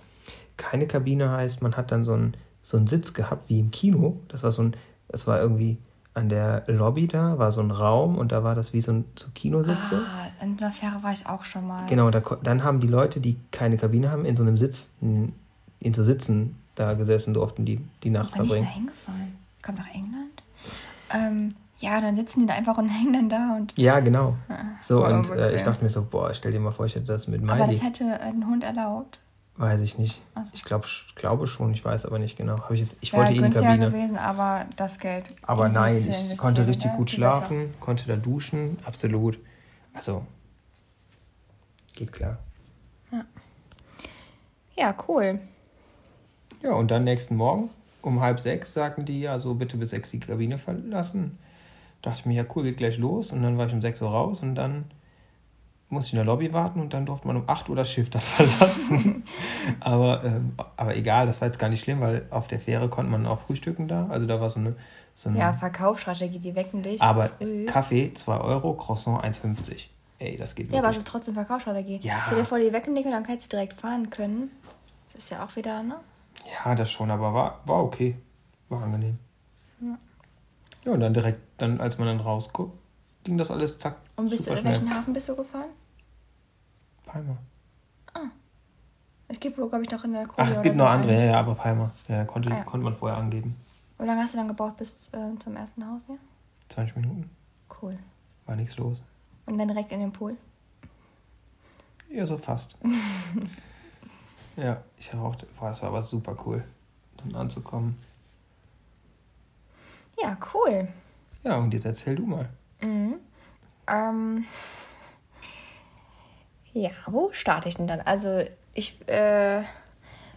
[0.56, 4.18] Keine Kabine heißt, man hat dann so einen, so einen Sitz gehabt wie im Kino.
[4.28, 4.76] Das war so ein,
[5.08, 5.78] das war irgendwie
[6.14, 9.04] an der Lobby da, war so ein Raum und da war das wie so ein
[9.16, 10.02] so Kinositze.
[10.04, 11.86] Ah, in der Fähre war ich auch schon mal.
[11.86, 15.32] Genau, da, dann haben die Leute, die keine Kabine haben, in so einem Sitz, in,
[15.78, 18.74] in so Sitzen da gesessen, durften die die Nacht bin ich da verbringen.
[18.74, 19.36] hingefahren?
[19.62, 20.42] Kommt nach England?
[21.14, 23.72] Ähm, ja, dann sitzen die da einfach und hängen dann da und.
[23.78, 24.36] Ja, genau.
[24.80, 27.06] So, voll und äh, ich dachte mir so, boah, stell dir mal vor, ich hätte
[27.06, 27.76] das mit Aber Miley.
[27.78, 29.18] das hätte ein Hund erlaubt.
[29.56, 30.22] Weiß ich nicht.
[30.36, 30.42] So.
[30.54, 30.86] Ich glaub,
[31.16, 32.60] glaube schon, ich weiß aber nicht genau.
[32.60, 33.90] Hab ich jetzt, ich Wäre wollte eh günstiger Kabine.
[33.90, 35.34] gewesen, aber das Geld.
[35.42, 36.96] Aber in nein, ich konnte richtig ne?
[36.96, 37.38] gut Viel besser.
[37.38, 39.38] schlafen, konnte da duschen, absolut.
[39.94, 40.24] Also,
[41.94, 42.38] geht klar.
[44.76, 45.40] Ja, cool.
[46.62, 47.70] Ja, und dann nächsten Morgen
[48.02, 51.38] um halb sechs sagten die, ja, so bitte bis sechs die Kabine verlassen.
[52.02, 53.32] Dachte ich mir, ja cool, geht gleich los.
[53.32, 54.84] Und dann war ich um sechs Uhr raus und dann
[55.90, 58.10] musste ich in der Lobby warten und dann durfte man um 8 Uhr das Schiff
[58.10, 59.24] dann verlassen.
[59.80, 63.10] aber, ähm, aber egal, das war jetzt gar nicht schlimm, weil auf der Fähre konnte
[63.10, 64.06] man auch frühstücken da.
[64.08, 64.76] Also da war so eine.
[65.14, 67.02] So eine Ja, Verkaufsstrategie, die wecken dich.
[67.02, 67.64] aber Früh.
[67.66, 69.86] Kaffee 2 Euro, Croissant 1,50.
[70.20, 70.98] Ey, das geht Ja, aber es wirklich.
[70.98, 71.98] ist trotzdem Verkaufsstrategie.
[72.02, 72.22] Ja.
[72.26, 74.50] Stell dir vor, die wecken dich und dann kannst du direkt fahren können.
[75.14, 75.96] Das ist ja auch wieder, ne?
[76.64, 78.16] Ja, das schon, aber war, war okay.
[78.68, 79.18] War angenehm.
[79.80, 79.98] Ja.
[80.84, 82.76] Ja, und dann direkt, dann, als man dann rausguckt,
[83.24, 83.96] ging das alles zack.
[84.16, 84.94] Und bist du, super in welchen.
[84.94, 85.70] Hafen bist du gefahren?
[87.04, 87.36] Palma.
[89.30, 91.20] Es gibt, glaube ich, noch in der Kohle Ach, es gibt so noch andere, einen.
[91.26, 91.90] ja, ja, aber Palma.
[92.08, 92.64] Ja, konnte, Ah, ja.
[92.64, 93.56] konnte man vorher angeben.
[93.98, 96.16] Wie lange hast du dann gebraucht bis äh, zum ersten Haus hier?
[96.70, 97.30] 20 Minuten.
[97.82, 97.98] Cool.
[98.46, 99.02] War nichts los.
[99.44, 100.36] Und dann direkt in den Pool?
[102.10, 102.74] Ja, so fast.
[104.56, 106.64] ja, ich habe auch, boah, das war aber super cool,
[107.18, 107.96] dann anzukommen.
[110.20, 110.88] Ja, cool.
[111.44, 112.48] Ja, und jetzt erzähl du mal.
[112.80, 113.14] Mhm.
[113.86, 114.44] Ähm,
[116.72, 118.00] ja, wo starte ich denn dann?
[118.00, 118.42] Also,
[118.74, 119.60] ich, äh,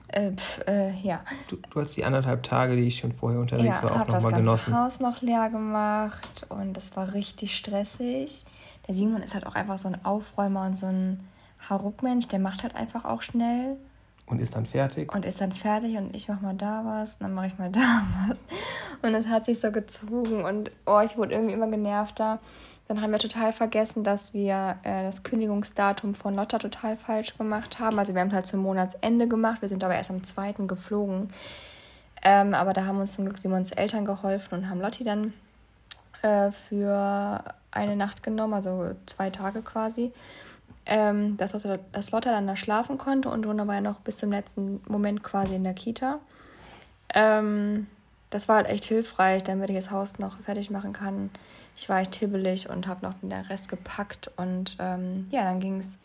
[0.07, 1.21] äh, pf, äh ja.
[1.47, 4.11] Du, du hast die anderthalb Tage, die ich schon vorher unterwegs ja, war, auch habe
[4.11, 4.77] das nochmal ganze genossen.
[4.77, 8.45] Haus noch leer gemacht und das war richtig stressig.
[8.87, 11.27] Der Simon ist halt auch einfach so ein Aufräumer und so ein
[11.69, 13.77] Haruk-Mensch, der macht halt einfach auch schnell
[14.31, 15.13] Und ist dann fertig.
[15.13, 17.69] und ist dann fertig und ich mach mal da was, und dann mache ich mal
[17.71, 18.43] da was.
[19.01, 22.39] Und es hat sich so gezogen und oh, ich wurde irgendwie immer genervter.
[22.87, 27.79] Dann haben wir total vergessen, dass wir äh, das Kündigungsdatum von Lotta total falsch gemacht
[27.79, 27.97] haben.
[27.99, 29.61] Also wir haben es halt zum Monatsende gemacht.
[29.61, 30.53] Wir sind aber erst am 2.
[30.67, 31.29] geflogen.
[32.23, 35.33] Ähm, aber da haben uns zum Glück Simons Eltern geholfen und haben Lotti dann
[36.21, 40.11] äh, für eine Nacht genommen, also zwei Tage quasi.
[40.85, 41.51] Ähm, dass,
[41.91, 45.23] dass Lotta dann da schlafen konnte und Rona war ja noch bis zum letzten Moment
[45.23, 46.19] quasi in der Kita.
[47.13, 47.87] Ähm,
[48.31, 51.29] das war halt echt hilfreich, damit ich das Haus noch fertig machen kann.
[51.75, 55.79] Ich war echt hibbelig und habe noch den Rest gepackt und ähm, ja, dann ging
[55.79, 55.99] es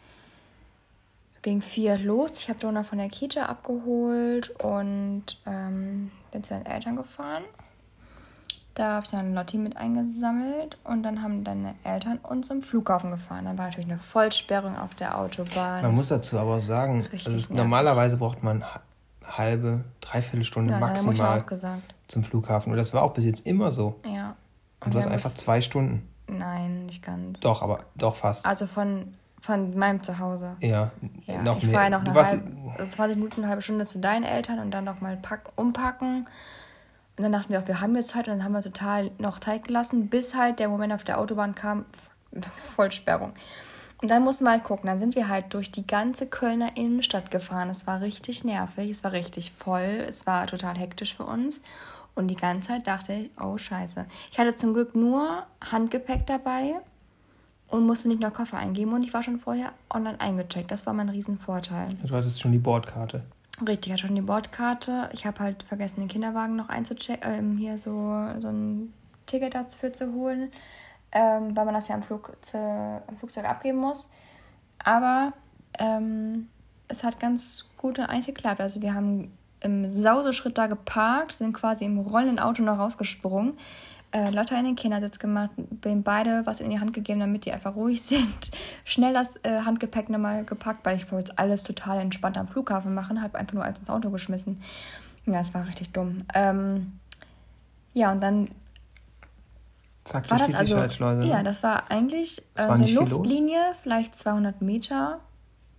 [1.43, 2.39] gegen vier los.
[2.41, 7.45] Ich habe Jonah von der Kita abgeholt und ähm, bin zu den Eltern gefahren.
[8.77, 13.11] Da habe ich dann Lotti mit eingesammelt und dann haben deine Eltern uns zum Flughafen
[13.11, 13.47] gefahren.
[13.47, 15.81] Dann war natürlich eine Vollsperrung auf der Autobahn.
[15.83, 18.83] Man muss dazu aber auch sagen, also normalerweise braucht man ha-
[19.27, 21.43] halbe, dreiviertel Stunde ja, maximal
[22.07, 22.71] zum Flughafen.
[22.71, 23.99] Und das war auch bis jetzt immer so.
[24.05, 24.37] Ja.
[24.85, 26.07] Und du wir hast einfach zwei Stunden.
[26.29, 27.41] Nein, nicht ganz.
[27.41, 28.45] Doch, aber doch fast.
[28.45, 30.55] Also von, von meinem Zuhause.
[30.61, 30.91] Ja,
[31.27, 31.73] Ja, noch ich mehr.
[31.73, 32.45] fahre ja noch du eine halbe,
[32.79, 36.27] also 20 Minuten, eine halbe Stunde zu deinen Eltern und dann noch mal pack, umpacken.
[37.17, 39.39] Und dann dachten wir auch, wir haben jetzt Zeit und dann haben wir total noch
[39.39, 41.87] Zeit gelassen, bis halt der Moment auf der Autobahn kam,
[42.75, 43.33] Vollsperrung.
[44.03, 44.89] Und dann mussten wir halt gucken.
[44.89, 47.71] Dann sind wir halt durch die ganze Kölner Innenstadt gefahren.
[47.71, 51.63] Es war richtig nervig, es war richtig voll, es war total hektisch für uns.
[52.15, 54.07] Und die ganze Zeit dachte ich, oh scheiße.
[54.31, 56.77] Ich hatte zum Glück nur Handgepäck dabei
[57.69, 58.93] und musste nicht noch Koffer eingeben.
[58.93, 60.71] Und ich war schon vorher online eingecheckt.
[60.71, 61.89] Das war mein Riesenvorteil.
[62.03, 63.23] du hattest schon die Bordkarte.
[63.61, 65.09] Richtig, ich hatte schon die Bordkarte.
[65.13, 67.93] Ich habe halt vergessen, den Kinderwagen noch einzuchecken, ähm, hier so,
[68.41, 68.93] so ein
[69.25, 70.53] Ticket dafür zu holen,
[71.13, 74.11] ähm, weil man das ja am, Flug, zu, am Flugzeug abgeben muss.
[74.85, 75.33] Aber
[75.79, 76.49] ähm,
[76.89, 78.61] es hat ganz gut eigentlich geklappt.
[78.61, 83.55] Also wir haben im Sauseschritt da geparkt, sind quasi im rollenden Auto noch rausgesprungen.
[84.13, 87.53] Äh, Lotta in den Kindersitz gemacht, denen beide was in die Hand gegeben, damit die
[87.53, 88.51] einfach ruhig sind.
[88.85, 93.21] Schnell das äh, Handgepäck nochmal gepackt, weil ich wollte alles total entspannt am Flughafen machen,
[93.21, 94.63] habe einfach nur alles ins Auto geschmissen.
[95.27, 96.23] Ja, es war richtig dumm.
[96.35, 96.93] Ähm,
[97.95, 98.49] ja, und dann
[100.05, 100.77] Zack, war das also.
[100.77, 101.27] Ne?
[101.27, 102.87] Ja, das war eigentlich äh, war eine?
[102.91, 105.19] Luftlinie, vielleicht 200 Meter.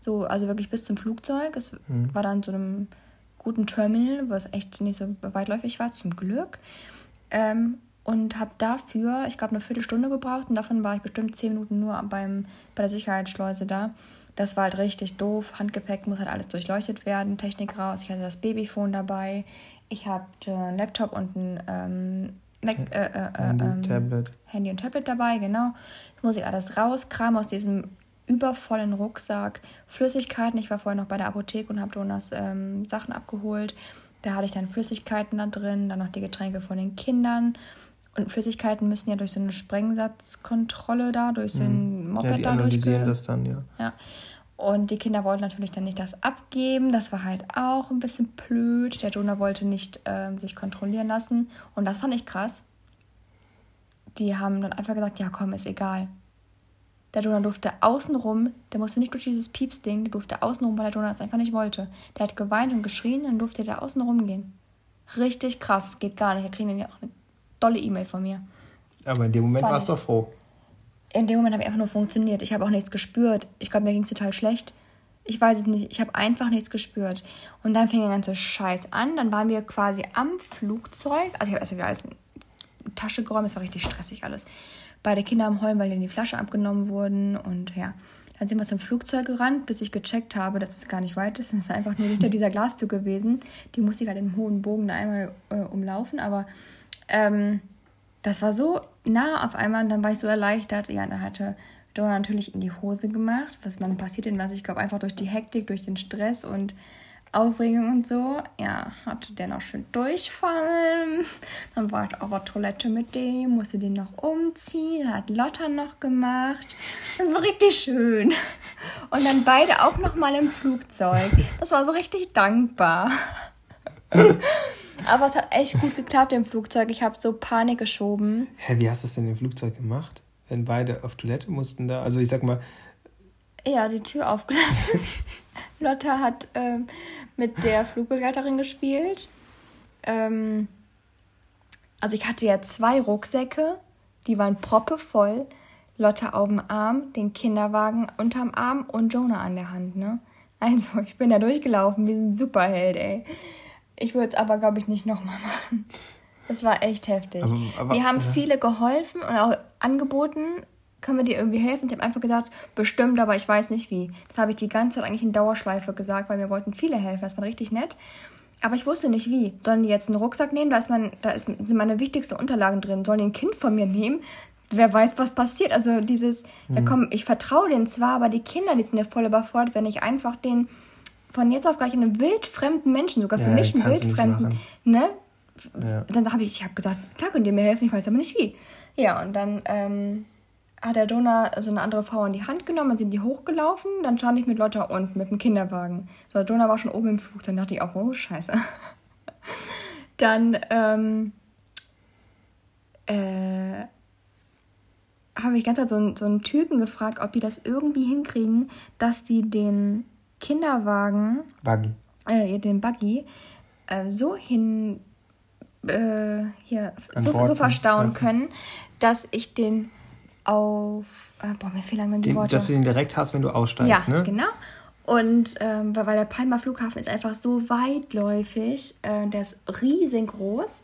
[0.02, 1.56] So, also wirklich bis zum Flugzeug.
[1.56, 2.14] Es Hm.
[2.14, 2.88] war dann so einem
[3.38, 6.60] guten Terminal, was echt nicht so weitläufig war, zum Glück.
[7.32, 11.54] Ähm, und habe dafür, ich glaube, eine Viertelstunde gebraucht und davon war ich bestimmt zehn
[11.54, 13.94] Minuten nur beim, bei der Sicherheitsschleuse da.
[14.38, 15.60] Das war halt richtig doof.
[15.60, 18.04] Handgepäck muss halt alles durchleuchtet werden, Technik raus.
[18.04, 19.44] Ich hatte das Babyphone dabei.
[19.90, 24.24] Ich hatte einen Laptop und ein ähm, Mac, äh, äh, Handy, ähm.
[24.46, 25.74] Handy und Tablet dabei, genau.
[26.16, 27.90] Das muss ich alles rauskram aus diesem
[28.26, 29.60] übervollen Rucksack.
[29.86, 30.58] Flüssigkeiten.
[30.58, 33.76] Ich war vorher noch bei der Apotheke und habe Jonas ähm, Sachen abgeholt.
[34.22, 37.58] Da hatte ich dann Flüssigkeiten da drin, dann noch die Getränke von den Kindern.
[38.18, 42.12] Und Flüssigkeiten müssen ja durch so eine Sprengsatzkontrolle da, durch so ein mhm.
[42.14, 43.64] Moped ja, die da analysieren das dann, ja.
[43.78, 43.94] ja.
[44.56, 46.92] Und die Kinder wollten natürlich dann nicht das abgeben.
[46.92, 49.04] Das war halt auch ein bisschen blöd.
[49.04, 51.52] Der Jonah wollte nicht äh, sich kontrollieren lassen.
[51.76, 52.64] Und das fand ich krass.
[54.18, 56.08] Die haben dann einfach gesagt, ja komm, ist egal.
[57.14, 60.94] Der Jonah durfte außenrum, der musste nicht durch dieses Pieps-Ding, der durfte außenrum, weil der
[60.94, 61.88] Jonah das einfach nicht wollte.
[62.18, 64.54] Der hat geweint und geschrien und dann durfte der außenrum gehen.
[65.18, 66.46] Richtig krass, das geht gar nicht.
[66.46, 67.12] Da kriegen ja auch eine
[67.60, 68.42] tolle E-Mail von mir.
[69.06, 70.32] Aber in dem Moment Fand warst du froh
[71.14, 72.42] in dem Moment habe ich einfach nur funktioniert.
[72.42, 73.48] Ich habe auch nichts gespürt.
[73.60, 74.74] Ich glaube, mir ging es total schlecht.
[75.24, 75.92] Ich weiß es nicht.
[75.92, 77.24] Ich habe einfach nichts gespürt.
[77.64, 79.16] Und dann fing der ganze Scheiß an.
[79.16, 81.32] Dann waren wir quasi am Flugzeug.
[81.40, 82.12] Also ich habe erst wieder alles in
[82.86, 83.48] die Tasche geräumt.
[83.48, 84.46] Es war richtig stressig alles.
[85.04, 87.36] Beide Kinder am Heulen, weil denen die Flasche abgenommen wurden.
[87.36, 87.94] Und ja,
[88.40, 91.40] dann sind wir zum Flugzeug gerannt, bis ich gecheckt habe, dass es gar nicht weit
[91.40, 91.54] ist.
[91.54, 93.40] Es ist einfach nur hinter dieser Glastür gewesen.
[93.76, 96.20] Die musste ich halt im hohen Bogen da einmal äh, umlaufen.
[96.20, 96.46] Aber
[97.08, 97.62] ähm,
[98.24, 100.90] das war so nah auf einmal und dann war ich so erleichtert.
[100.90, 101.56] Ja, dann hatte
[101.96, 104.52] Jonah natürlich in die Hose gemacht, was man passiert denn was.
[104.52, 106.74] Ich glaube, einfach durch die Hektik, durch den Stress und
[107.32, 108.42] Aufregung und so.
[108.60, 111.26] Ja, hatte der noch schön durchfallen.
[111.76, 116.00] Dann war ich auf der Toilette mit dem, musste den noch umziehen, hat Lotta noch
[116.00, 116.68] gemacht.
[117.18, 118.34] Das war richtig schön.
[119.10, 121.32] Und dann beide auch noch mal im Flugzeug.
[121.60, 123.12] Das war so richtig dankbar.
[124.10, 126.90] Aber es hat echt gut geklappt im Flugzeug.
[126.90, 128.48] Ich habe so Panik geschoben.
[128.58, 130.22] Hä, wie hast du das denn im Flugzeug gemacht?
[130.50, 132.02] Wenn beide auf Toilette mussten da?
[132.02, 132.62] Also ich sag mal.
[133.66, 135.00] Ja, die Tür aufgelassen.
[135.80, 136.88] Lotta hat ähm,
[137.36, 139.28] mit der Flugbegleiterin gespielt.
[140.04, 140.68] Ähm,
[142.00, 143.78] also ich hatte ja zwei Rucksäcke,
[144.28, 145.46] die waren proppevoll.
[145.98, 150.20] Lotta auf dem Arm, den Kinderwagen unterm Arm und Jonah an der Hand, ne?
[150.60, 153.26] Also, ich bin da durchgelaufen wie ein Superheld, ey.
[154.00, 155.86] Ich würde es aber, glaube ich, nicht nochmal machen.
[156.48, 157.44] Das war echt heftig.
[157.44, 158.22] Also, aber, wir haben ja.
[158.22, 160.42] viele geholfen und auch angeboten,
[161.02, 161.88] können wir dir irgendwie helfen?
[161.88, 164.12] Ich habe einfach gesagt, bestimmt, aber ich weiß nicht wie.
[164.28, 167.22] Das habe ich die ganze Zeit eigentlich in Dauerschleife gesagt, weil wir wollten viele helfen.
[167.22, 167.98] Das war richtig nett.
[168.62, 169.54] Aber ich wusste nicht wie.
[169.64, 170.72] Sollen die jetzt einen Rucksack nehmen?
[170.72, 173.06] Da, ist mein, da ist, sind meine wichtigsten Unterlagen drin.
[173.06, 174.22] Sollen die ein Kind von mir nehmen?
[174.72, 175.72] Wer weiß, was passiert.
[175.72, 176.76] Also dieses, mhm.
[176.76, 179.86] ja komm, ich vertraue denen zwar, aber die Kinder, die sind ja voll überfordert, wenn
[179.86, 180.68] ich einfach den
[181.38, 185.10] von jetzt auf gleich einen wildfremden Menschen, sogar für ja, mich einen wildfremden, ne?
[185.80, 186.04] Ja.
[186.10, 188.36] Dann habe ich, ich habe gesagt, klar könnt ihr mir helfen, ich weiß aber nicht
[188.40, 188.56] wie.
[188.96, 190.26] Ja, und dann ähm,
[190.82, 193.92] hat der Donner so eine andere Frau in die Hand genommen, dann sind die hochgelaufen,
[194.02, 196.10] dann stand ich mit Lotta unten, mit dem Kinderwagen.
[196.30, 198.54] So, der Donner war schon oben im Flug, dann dachte ich auch, oh, scheiße.
[200.18, 201.34] dann, ähm,
[203.06, 203.86] äh,
[205.40, 209.48] habe ich ganz so, so einen Typen gefragt, ob die das irgendwie hinkriegen, dass die
[209.48, 210.06] den
[210.40, 211.90] Kinderwagen, Buggy,
[212.28, 213.26] äh, den Buggy,
[213.88, 215.00] äh, so hin,
[215.88, 218.20] äh, hier, so, so verstauen okay.
[218.20, 218.50] können,
[219.00, 219.90] dass ich den
[220.44, 221.06] auf,
[221.42, 222.56] äh, boah, mir fehlen langsam die den, Worte.
[222.56, 224.24] Dass du den direkt hast, wenn du aussteigst, ja, ne?
[224.24, 224.48] genau.
[225.06, 230.84] Und ähm, weil der Palmer Flughafen ist einfach so weitläufig, äh, der ist riesengroß.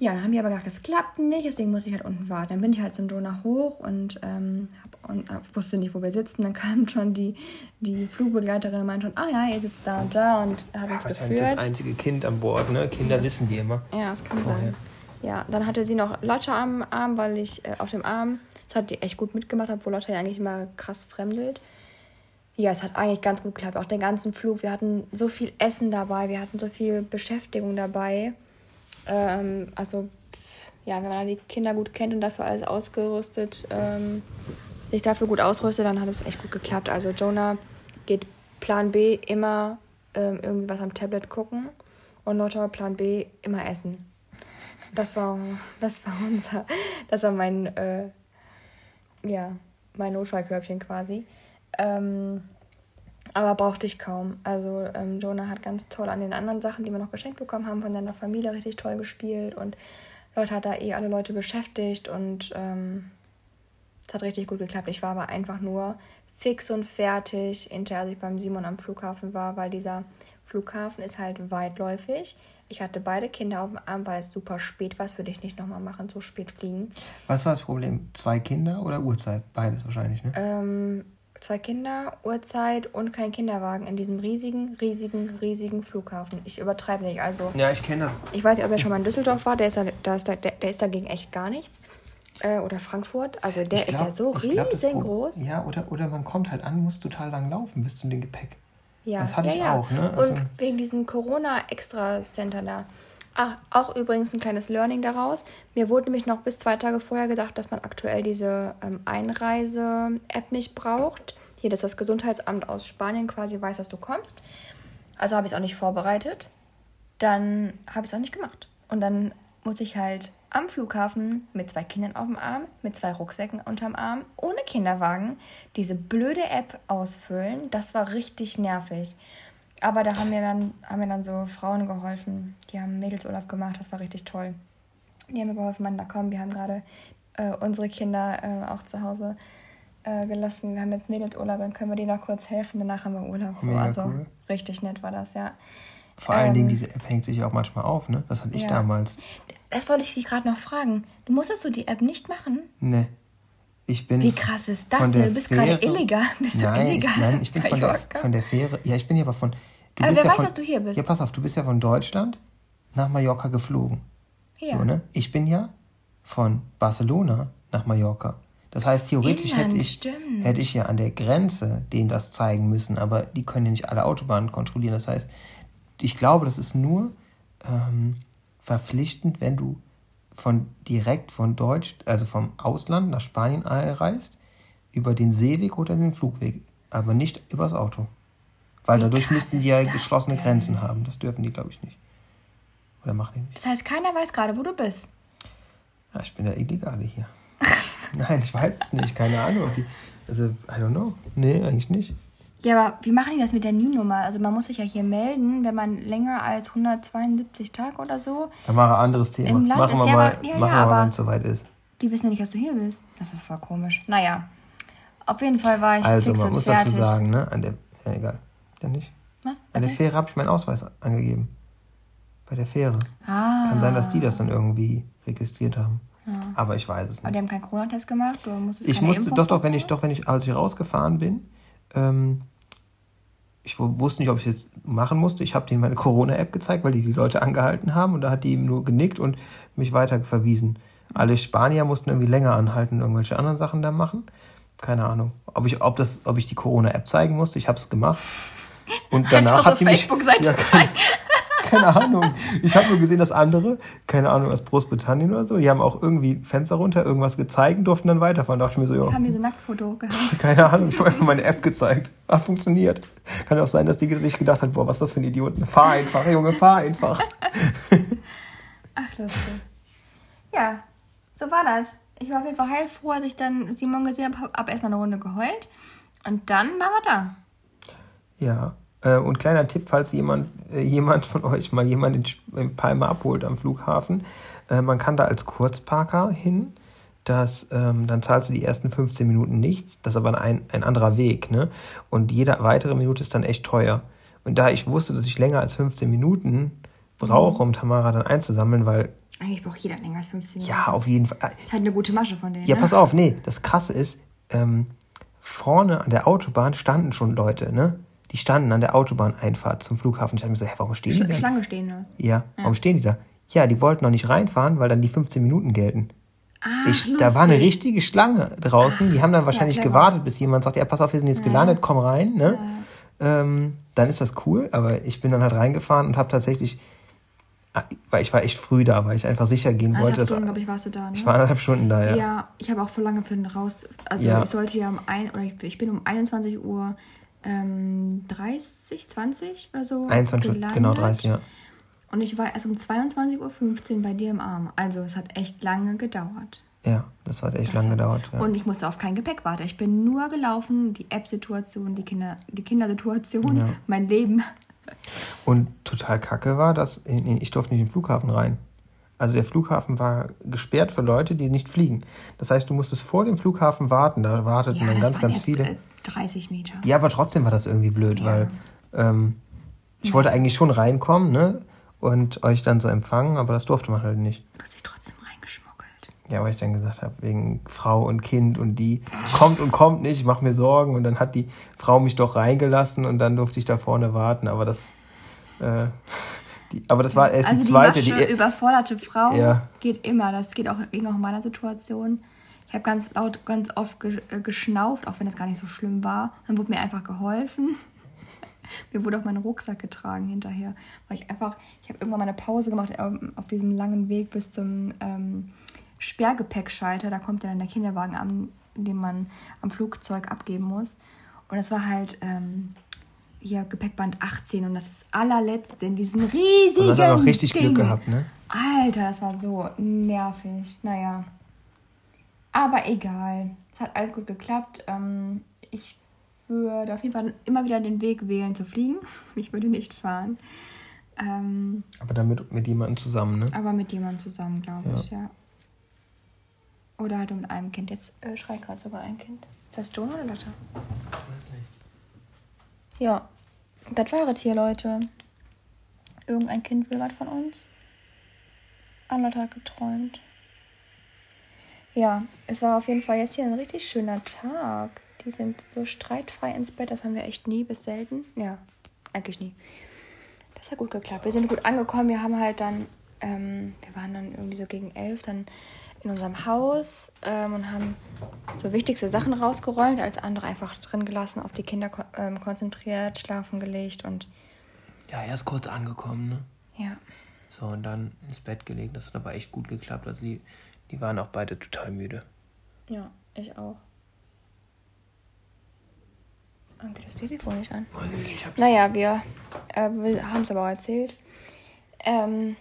[0.00, 2.50] Ja, dann haben die aber gesagt, es klappt nicht, deswegen muss ich halt unten warten.
[2.50, 6.02] Dann bin ich halt zum Donau hoch und, ähm, hab, und hab, wusste nicht, wo
[6.02, 6.42] wir sitzen.
[6.42, 7.34] Dann kam schon die,
[7.80, 11.04] die Flugbegleiterin und meinte schon, ah ja, ihr sitzt da und da und hat uns
[11.04, 11.40] geführt.
[11.40, 12.88] das einzige Kind an Bord, ne?
[12.88, 13.82] Kinder das, wissen die immer.
[13.92, 14.60] Ja, das kann vorher.
[14.60, 14.74] sein.
[15.22, 18.76] Ja, dann hatte sie noch Lotte am Arm, weil ich äh, auf dem Arm, das
[18.76, 21.60] hat die echt gut mitgemacht, obwohl Lotte ja eigentlich immer krass fremdelt.
[22.56, 23.76] Ja, es hat eigentlich ganz gut geklappt.
[23.76, 24.62] Auch den ganzen Flug.
[24.62, 28.32] Wir hatten so viel Essen dabei, wir hatten so viel Beschäftigung dabei.
[29.06, 30.08] Ähm, also,
[30.84, 34.22] ja, wenn man die Kinder gut kennt und dafür alles ausgerüstet, ähm,
[34.90, 36.88] sich dafür gut ausrüstet, dann hat es echt gut geklappt.
[36.88, 37.56] Also, Jonah
[38.06, 38.26] geht
[38.60, 39.78] Plan B immer
[40.14, 41.68] ähm, irgendwie was am Tablet gucken
[42.24, 44.04] und Lotta Plan B immer essen.
[44.94, 45.38] Das war,
[45.80, 46.66] das war unser,
[47.08, 48.08] das war mein, äh,
[49.22, 49.52] ja,
[49.96, 51.26] mein Notfallkörbchen quasi.
[51.78, 52.42] Ähm,
[53.34, 54.40] aber brauchte ich kaum.
[54.42, 57.66] Also ähm, Jonah hat ganz toll an den anderen Sachen, die wir noch geschenkt bekommen
[57.66, 59.76] haben, von seiner Familie richtig toll gespielt und
[60.34, 63.10] Leute hat da eh alle Leute beschäftigt und ähm,
[64.08, 64.88] es hat richtig gut geklappt.
[64.88, 65.96] Ich war aber einfach nur
[66.36, 70.04] fix und fertig, hinterher als ich beim Simon am Flughafen war, weil dieser
[70.46, 72.36] Flughafen ist halt weitläufig.
[72.70, 75.06] Ich hatte beide Kinder auf dem Arm, weil es super spät war.
[75.06, 76.92] Das würde ich nicht nochmal machen, so spät fliegen.
[77.26, 78.10] Was war das Problem?
[78.14, 79.42] Zwei Kinder oder Uhrzeit?
[79.54, 80.32] Beides wahrscheinlich, ne?
[80.36, 81.04] Ähm,
[81.40, 86.40] zwei Kinder, Uhrzeit und kein Kinderwagen in diesem riesigen, riesigen, riesigen Flughafen.
[86.44, 87.22] Ich übertreibe nicht.
[87.22, 88.12] Also, ja, ich kenne das.
[88.32, 89.56] Ich weiß nicht, ob er schon mal in Düsseldorf war.
[89.56, 91.80] Der ist, da, da ist, da, der, der ist dagegen echt gar nichts.
[92.40, 93.42] Äh, oder Frankfurt.
[93.42, 95.44] Also der glaub, ist ja so riesengroß.
[95.44, 98.56] Ja, oder, oder man kommt halt an, muss total lang laufen bis zu dem Gepäck.
[99.04, 99.74] Ja, das hatte ja, ich ja.
[99.74, 99.90] auch.
[99.90, 100.12] Ne?
[100.16, 102.84] Also und wegen diesem Corona-Extra-Center da.
[103.34, 105.44] Ach, auch übrigens ein kleines Learning daraus.
[105.74, 110.52] Mir wurde nämlich noch bis zwei Tage vorher gedacht, dass man aktuell diese ähm, Einreise-App
[110.52, 111.36] nicht braucht.
[111.56, 114.42] Hier, dass das Gesundheitsamt aus Spanien quasi weiß, dass du kommst.
[115.16, 116.50] Also habe ich es auch nicht vorbereitet.
[117.18, 118.68] Dann habe ich es auch nicht gemacht.
[118.88, 119.32] Und dann
[119.64, 123.94] muss ich halt am Flughafen mit zwei Kindern auf dem Arm, mit zwei Rucksäcken unterm
[123.94, 125.38] Arm, ohne Kinderwagen,
[125.76, 127.70] diese blöde App ausfüllen.
[127.70, 129.14] Das war richtig nervig.
[129.80, 132.56] Aber da haben mir dann, haben mir dann so Frauen geholfen.
[132.72, 134.54] Die haben Mädelsurlaub gemacht, das war richtig toll.
[135.28, 136.82] Die haben mir geholfen, man, da komm, wir haben gerade
[137.34, 139.36] äh, unsere Kinder äh, auch zu Hause
[140.04, 140.74] äh, gelassen.
[140.74, 142.78] Wir haben jetzt Mädelsurlaub, dann können wir denen noch kurz helfen.
[142.80, 143.58] Danach haben wir Urlaub.
[143.60, 143.70] So.
[143.72, 144.26] also cool.
[144.48, 145.52] richtig nett war das, ja.
[146.18, 148.24] Vor allen ähm, Dingen, diese App hängt sich auch manchmal auf, ne?
[148.28, 148.68] Das hatte ich ja.
[148.68, 149.16] damals.
[149.70, 151.04] Das wollte ich dich gerade noch fragen.
[151.24, 152.60] Du musstest du die App nicht machen?
[152.80, 153.06] Nee.
[153.86, 155.22] Ich bin Wie krass ist das denn?
[155.22, 156.24] Du bist gerade illegal.
[156.40, 157.12] Bist nein, du illegal?
[157.14, 158.80] Ich, nein, ich bin von der, von der Fähre.
[158.84, 159.52] Ja, ich bin hier aber von.
[159.94, 160.96] Du aber bist wer ja weiß, von, dass du hier bist.
[160.96, 162.38] Ja, pass auf, du bist ja von Deutschland
[162.94, 164.02] nach Mallorca geflogen.
[164.58, 164.76] Ja.
[164.76, 165.00] So, ne?
[165.12, 165.70] Ich bin ja
[166.22, 168.36] von Barcelona nach Mallorca.
[168.70, 170.00] Das heißt, theoretisch Inland, hätte, ich,
[170.42, 173.88] hätte ich ja an der Grenze denen das zeigen müssen, aber die können ja nicht
[173.88, 174.92] alle Autobahnen kontrollieren.
[174.92, 175.30] Das heißt,
[176.00, 177.12] ich glaube, das ist nur
[177.64, 178.16] ähm,
[178.60, 179.80] verpflichtend, wenn du
[180.32, 184.38] von direkt von Deutsch, also vom Ausland nach Spanien reist,
[184.92, 188.06] über den Seeweg oder den Flugweg, aber nicht übers Auto.
[188.84, 190.44] Weil Wie dadurch müssten die ja geschlossene denn?
[190.44, 191.04] Grenzen haben.
[191.04, 191.98] Das dürfen die, glaube ich, nicht.
[193.04, 193.56] Oder machen die nicht.
[193.56, 195.08] Das heißt, keiner weiß gerade, wo du bist.
[196.14, 197.26] Ja, ich bin der Illegale hier.
[198.16, 199.14] Nein, ich weiß es nicht.
[199.14, 199.70] Keine Ahnung.
[199.76, 199.84] Die,
[200.26, 201.14] also, I don't know.
[201.34, 202.14] Nee, eigentlich nicht.
[202.60, 204.16] Ja, aber wie machen die das mit der NIE-Nummer?
[204.16, 208.50] Also man muss sich ja hier melden, wenn man länger als 172 Tage oder so.
[208.66, 209.50] Dann machen wir ein anderes Thema.
[209.50, 211.66] Im Land machen wir mal, aber, ja, machen ja, wir mal wenn es soweit ist.
[212.00, 213.04] Die wissen ja nicht, dass du hier bist.
[213.18, 214.02] Das ist voll komisch.
[214.06, 214.48] Naja,
[215.26, 216.92] auf jeden Fall war ich Also man muss fertig.
[216.92, 217.50] dazu sagen, ne?
[217.52, 218.38] An der, ja, egal.
[218.82, 219.12] Ja nicht.
[219.44, 219.62] Was?
[219.72, 221.48] An der Fähre habe ich meinen Ausweis angegeben.
[222.48, 222.98] Bei der Fähre.
[223.26, 223.66] Ah.
[223.68, 226.00] Kann sein, dass die das dann irgendwie registriert haben.
[226.26, 226.32] Ja.
[226.54, 227.24] Aber ich weiß es nicht.
[227.24, 228.40] Aber die haben keinen Corona-Test gemacht?
[228.44, 231.46] Du musstest ich musste, doch, doch, wenn ich, doch, wenn ich, als ich rausgefahren bin,
[231.94, 232.42] ähm,
[233.62, 235.44] ich wusste nicht, ob ich es jetzt machen musste.
[235.44, 238.44] Ich habe denen meine Corona-App gezeigt, weil die die Leute angehalten haben und da hat
[238.44, 239.36] die ihm nur genickt und
[239.76, 240.78] mich weiter verwiesen.
[241.12, 244.24] Alle Spanier mussten irgendwie länger anhalten und irgendwelche anderen Sachen da machen.
[244.80, 247.58] Keine Ahnung, ob ich, ob das, ob ich die Corona-App zeigen musste.
[247.58, 248.20] Ich habe es gemacht.
[249.10, 250.08] Und danach hat die mich.
[250.08, 250.54] Ja,
[251.68, 252.32] keine Ahnung.
[252.62, 256.02] Ich habe nur gesehen, dass andere, keine Ahnung, aus Großbritannien oder so, die haben auch
[256.02, 258.58] irgendwie Fenster runter, irgendwas gezeigt und durften dann weiterfahren.
[258.58, 259.12] Da dachte ich mir so, ja.
[259.12, 260.16] Haben diese Nacktfoto gehabt?
[260.38, 262.10] Keine Ahnung, ich habe einfach meine App gezeigt.
[262.28, 263.00] Hat funktioniert.
[263.48, 265.66] Kann auch sein, dass die sich gedacht hat, boah, was ist das für ein Idioten.
[265.66, 267.20] Fahr einfach, Junge, fahr einfach.
[268.94, 269.54] Ach, lustig.
[270.52, 270.80] Ja,
[271.36, 271.92] so war das.
[272.18, 275.00] Ich war auf jeden Fall heilfroh, als ich dann Simon gesehen habe, habe erstmal eine
[275.00, 275.68] Runde geheult.
[276.26, 277.36] Und dann waren wir da.
[278.38, 282.22] Ja, und kleiner Tipp, falls jemand, äh, jemand von euch mal jemanden
[282.56, 284.24] in Palma abholt am Flughafen,
[284.70, 286.72] äh, man kann da als Kurzparker hin.
[287.24, 290.00] Das, ähm, dann zahlst du die ersten 15 Minuten nichts.
[290.00, 291.50] Das ist aber ein, ein anderer Weg.
[291.50, 291.68] Ne?
[292.10, 294.02] Und jede weitere Minute ist dann echt teuer.
[294.44, 296.72] Und da ich wusste, dass ich länger als 15 Minuten
[297.18, 299.10] brauche, um Tamara dann einzusammeln, weil.
[299.40, 300.70] Eigentlich braucht jeder länger als 15 Minuten.
[300.70, 301.38] Ja, auf jeden Fall.
[301.40, 302.66] Das ist halt eine gute Masche von denen.
[302.66, 302.80] Ja, ne?
[302.80, 304.86] pass auf, nee, das krasse ist, ähm,
[305.40, 307.98] vorne an der Autobahn standen schon Leute, ne?
[308.30, 310.36] Die standen an der Autobahneinfahrt zum Flughafen.
[310.36, 311.34] Ich dachte mir so, hä, warum stehen Sch die da?
[311.34, 312.04] Schlange stehen da.
[312.18, 313.16] Ja, ja, warum stehen die da?
[313.50, 316.10] Ja, die wollten noch nicht reinfahren, weil dann die 15 Minuten gelten.
[316.60, 319.12] Ah, ich, da war eine richtige Schlange draußen.
[319.12, 321.44] Die haben dann wahrscheinlich ja, gewartet, bis jemand sagt, ja, pass auf, wir sind jetzt
[321.44, 322.34] gelandet, komm rein.
[322.34, 322.58] Ne?
[323.20, 326.78] Ähm, dann ist das cool, aber ich bin dann halt reingefahren und habe tatsächlich,
[327.74, 330.26] ah, weil ich war echt früh da, weil ich einfach sicher gehen Eineinhalb wollte.
[330.26, 331.10] Stunden, glaube ich, warst du da.
[331.10, 331.12] Ne?
[331.14, 332.16] Ich war eineinhalb Stunden da, ja.
[332.16, 333.86] Ja, ich habe auch vor lange für den raus.
[334.04, 334.42] Also ja.
[334.42, 336.96] ich sollte ja um ein oder ich, ich bin um 21 Uhr
[337.44, 340.06] ähm, 30, 20 oder so.
[340.06, 340.74] 21, gelandet.
[340.74, 341.40] genau 30, ja.
[342.10, 344.72] Und ich war erst um 22.15 Uhr bei dir im Arm.
[344.76, 346.62] Also es hat echt lange gedauert.
[346.84, 347.98] Ja, das hat echt das lange hat...
[347.98, 348.30] gedauert.
[348.32, 348.40] Ja.
[348.40, 349.64] Und ich musste auf kein Gepäck warten.
[349.64, 353.68] Ich bin nur gelaufen, die App-Situation, die, Kinder, die Kindersituation, ja.
[353.86, 354.42] mein Leben.
[355.44, 358.56] Und total kacke war, dass ich durfte nicht in den Flughafen rein.
[359.18, 362.04] Also der Flughafen war gesperrt für Leute, die nicht fliegen.
[362.38, 364.22] Das heißt, du musstest vor dem Flughafen warten.
[364.22, 365.76] Da warteten ja, dann ganz, ganz viele.
[366.06, 366.74] Äh, 30 Meter.
[366.84, 368.26] Ja, aber trotzdem war das irgendwie blöd, ja.
[368.26, 368.48] weil
[368.94, 369.36] ähm,
[370.02, 371.62] Ich wollte eigentlich schon reinkommen, ne?
[372.00, 374.44] Und euch dann so empfangen, aber das durfte man halt nicht.
[374.56, 376.08] Du hast dich trotzdem reingeschmuggelt.
[376.28, 379.02] Ja, weil ich dann gesagt habe, wegen Frau und Kind und die
[379.36, 380.94] kommt und kommt nicht, ich mache mir Sorgen.
[380.94, 384.46] Und dann hat die Frau mich doch reingelassen und dann durfte ich da vorne warten.
[384.46, 384.92] Aber das,
[385.58, 385.86] äh,
[386.70, 387.98] die, aber das war erst Also die die zweite.
[388.10, 389.62] masche, Die, überforderte Frau Ja.
[389.80, 390.30] geht immer.
[390.30, 392.20] Das geht auch, ging auch in meiner Situation.
[392.68, 395.66] Ich habe ganz laut, ganz oft ge äh, geschnauft, auch wenn das gar nicht so
[395.66, 396.34] schlimm war.
[396.46, 397.76] Dann wurde mir einfach geholfen.
[398.92, 400.74] Mir wurde auch mein Rucksack getragen hinterher,
[401.08, 404.28] weil ich einfach, ich habe irgendwann mal eine Pause gemacht ähm, auf diesem langen Weg
[404.30, 405.50] bis zum ähm,
[405.96, 407.08] Sperrgepäckschalter.
[407.08, 409.28] Da kommt ja dann der Kinderwagen an, den man
[409.62, 410.98] am Flugzeug abgeben muss.
[411.48, 412.74] Und das war halt ähm,
[413.40, 417.52] hier Gepäckband 18 und das ist das allerletzte in diesem riesigen und hat auch richtig
[417.52, 417.72] Ding.
[417.72, 418.26] Glück gehabt, ne?
[418.48, 420.76] Alter, das war so nervig.
[420.82, 421.24] Naja.
[422.58, 423.50] Aber egal.
[423.72, 424.82] Es hat alles gut geklappt.
[424.88, 425.96] Ähm, ich
[426.48, 428.96] würde auf jeden Fall immer wieder den Weg wählen zu fliegen.
[429.36, 430.38] Ich würde nicht fahren.
[431.16, 433.50] Ähm, Aber damit mit jemandem zusammen, ne?
[433.52, 435.30] aber mit jemandem zusammen, glaube ich, ja.
[436.98, 437.90] Oder halt mit einem Kind.
[437.90, 439.46] Jetzt äh, schreit gerade sogar ein Kind.
[439.70, 440.46] Ist das John oder Lotte?
[442.98, 443.28] Ja,
[443.94, 444.98] das war es hier, Leute.
[446.26, 447.64] Irgendein Kind will was von uns.
[449.06, 450.20] Anlotte hat geträumt.
[451.98, 455.00] Ja, es war auf jeden Fall jetzt hier ein richtig schöner Tag.
[455.24, 456.92] Die sind so streitfrei ins Bett.
[456.92, 458.24] Das haben wir echt nie bis selten.
[458.36, 458.58] Ja,
[459.12, 459.52] eigentlich nie.
[460.54, 461.24] Das hat gut geklappt.
[461.24, 462.08] Wir sind gut angekommen.
[462.08, 462.86] Wir haben halt dann,
[463.20, 465.46] ähm, wir waren dann irgendwie so gegen elf dann
[466.04, 467.96] in unserem Haus ähm, und haben
[468.58, 473.18] so wichtigste Sachen rausgeräumt, als andere einfach drin gelassen, auf die Kinder ko ähm, konzentriert,
[473.18, 474.28] schlafen gelegt und
[475.10, 476.38] Ja, erst kurz angekommen, ne?
[476.76, 476.96] ja.
[477.50, 478.94] So, und dann ins Bett gelegt.
[478.94, 480.06] Das hat aber echt gut geklappt.
[480.06, 480.40] Also die,
[480.90, 482.24] die waren auch beide total müde.
[482.88, 483.76] Ja, ich auch.
[486.78, 487.86] Warum geht das Babyphone nicht an?
[487.92, 489.22] Weiß ich hab's- Naja, wir,
[489.74, 491.16] äh, wir haben es aber auch erzählt.
[492.00, 492.56] Ähm,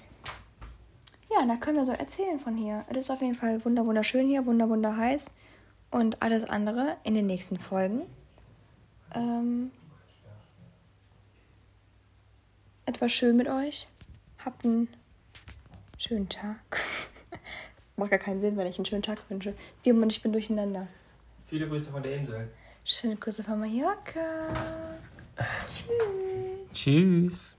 [1.30, 2.84] ja, da können wir so erzählen von hier.
[2.90, 5.34] Es ist auf jeden Fall wunder wunderschön hier, wunder wunder heiß.
[5.92, 8.02] Und alles andere in den nächsten Folgen.
[9.14, 9.72] Ähm,
[12.86, 13.88] etwas schön mit euch.
[14.44, 14.88] Habt einen
[15.98, 16.58] schönen Tag.
[18.00, 19.56] Macht gar keinen Sinn, wenn ich einen schönen Tag wünsche.
[19.84, 20.88] Simon und ich bin durcheinander.
[21.48, 22.48] Viele Grüße von der Insel.
[22.86, 24.20] Schöne Grüße von Mallorca.
[25.68, 25.88] Tschüss.
[26.72, 27.58] Tschüss.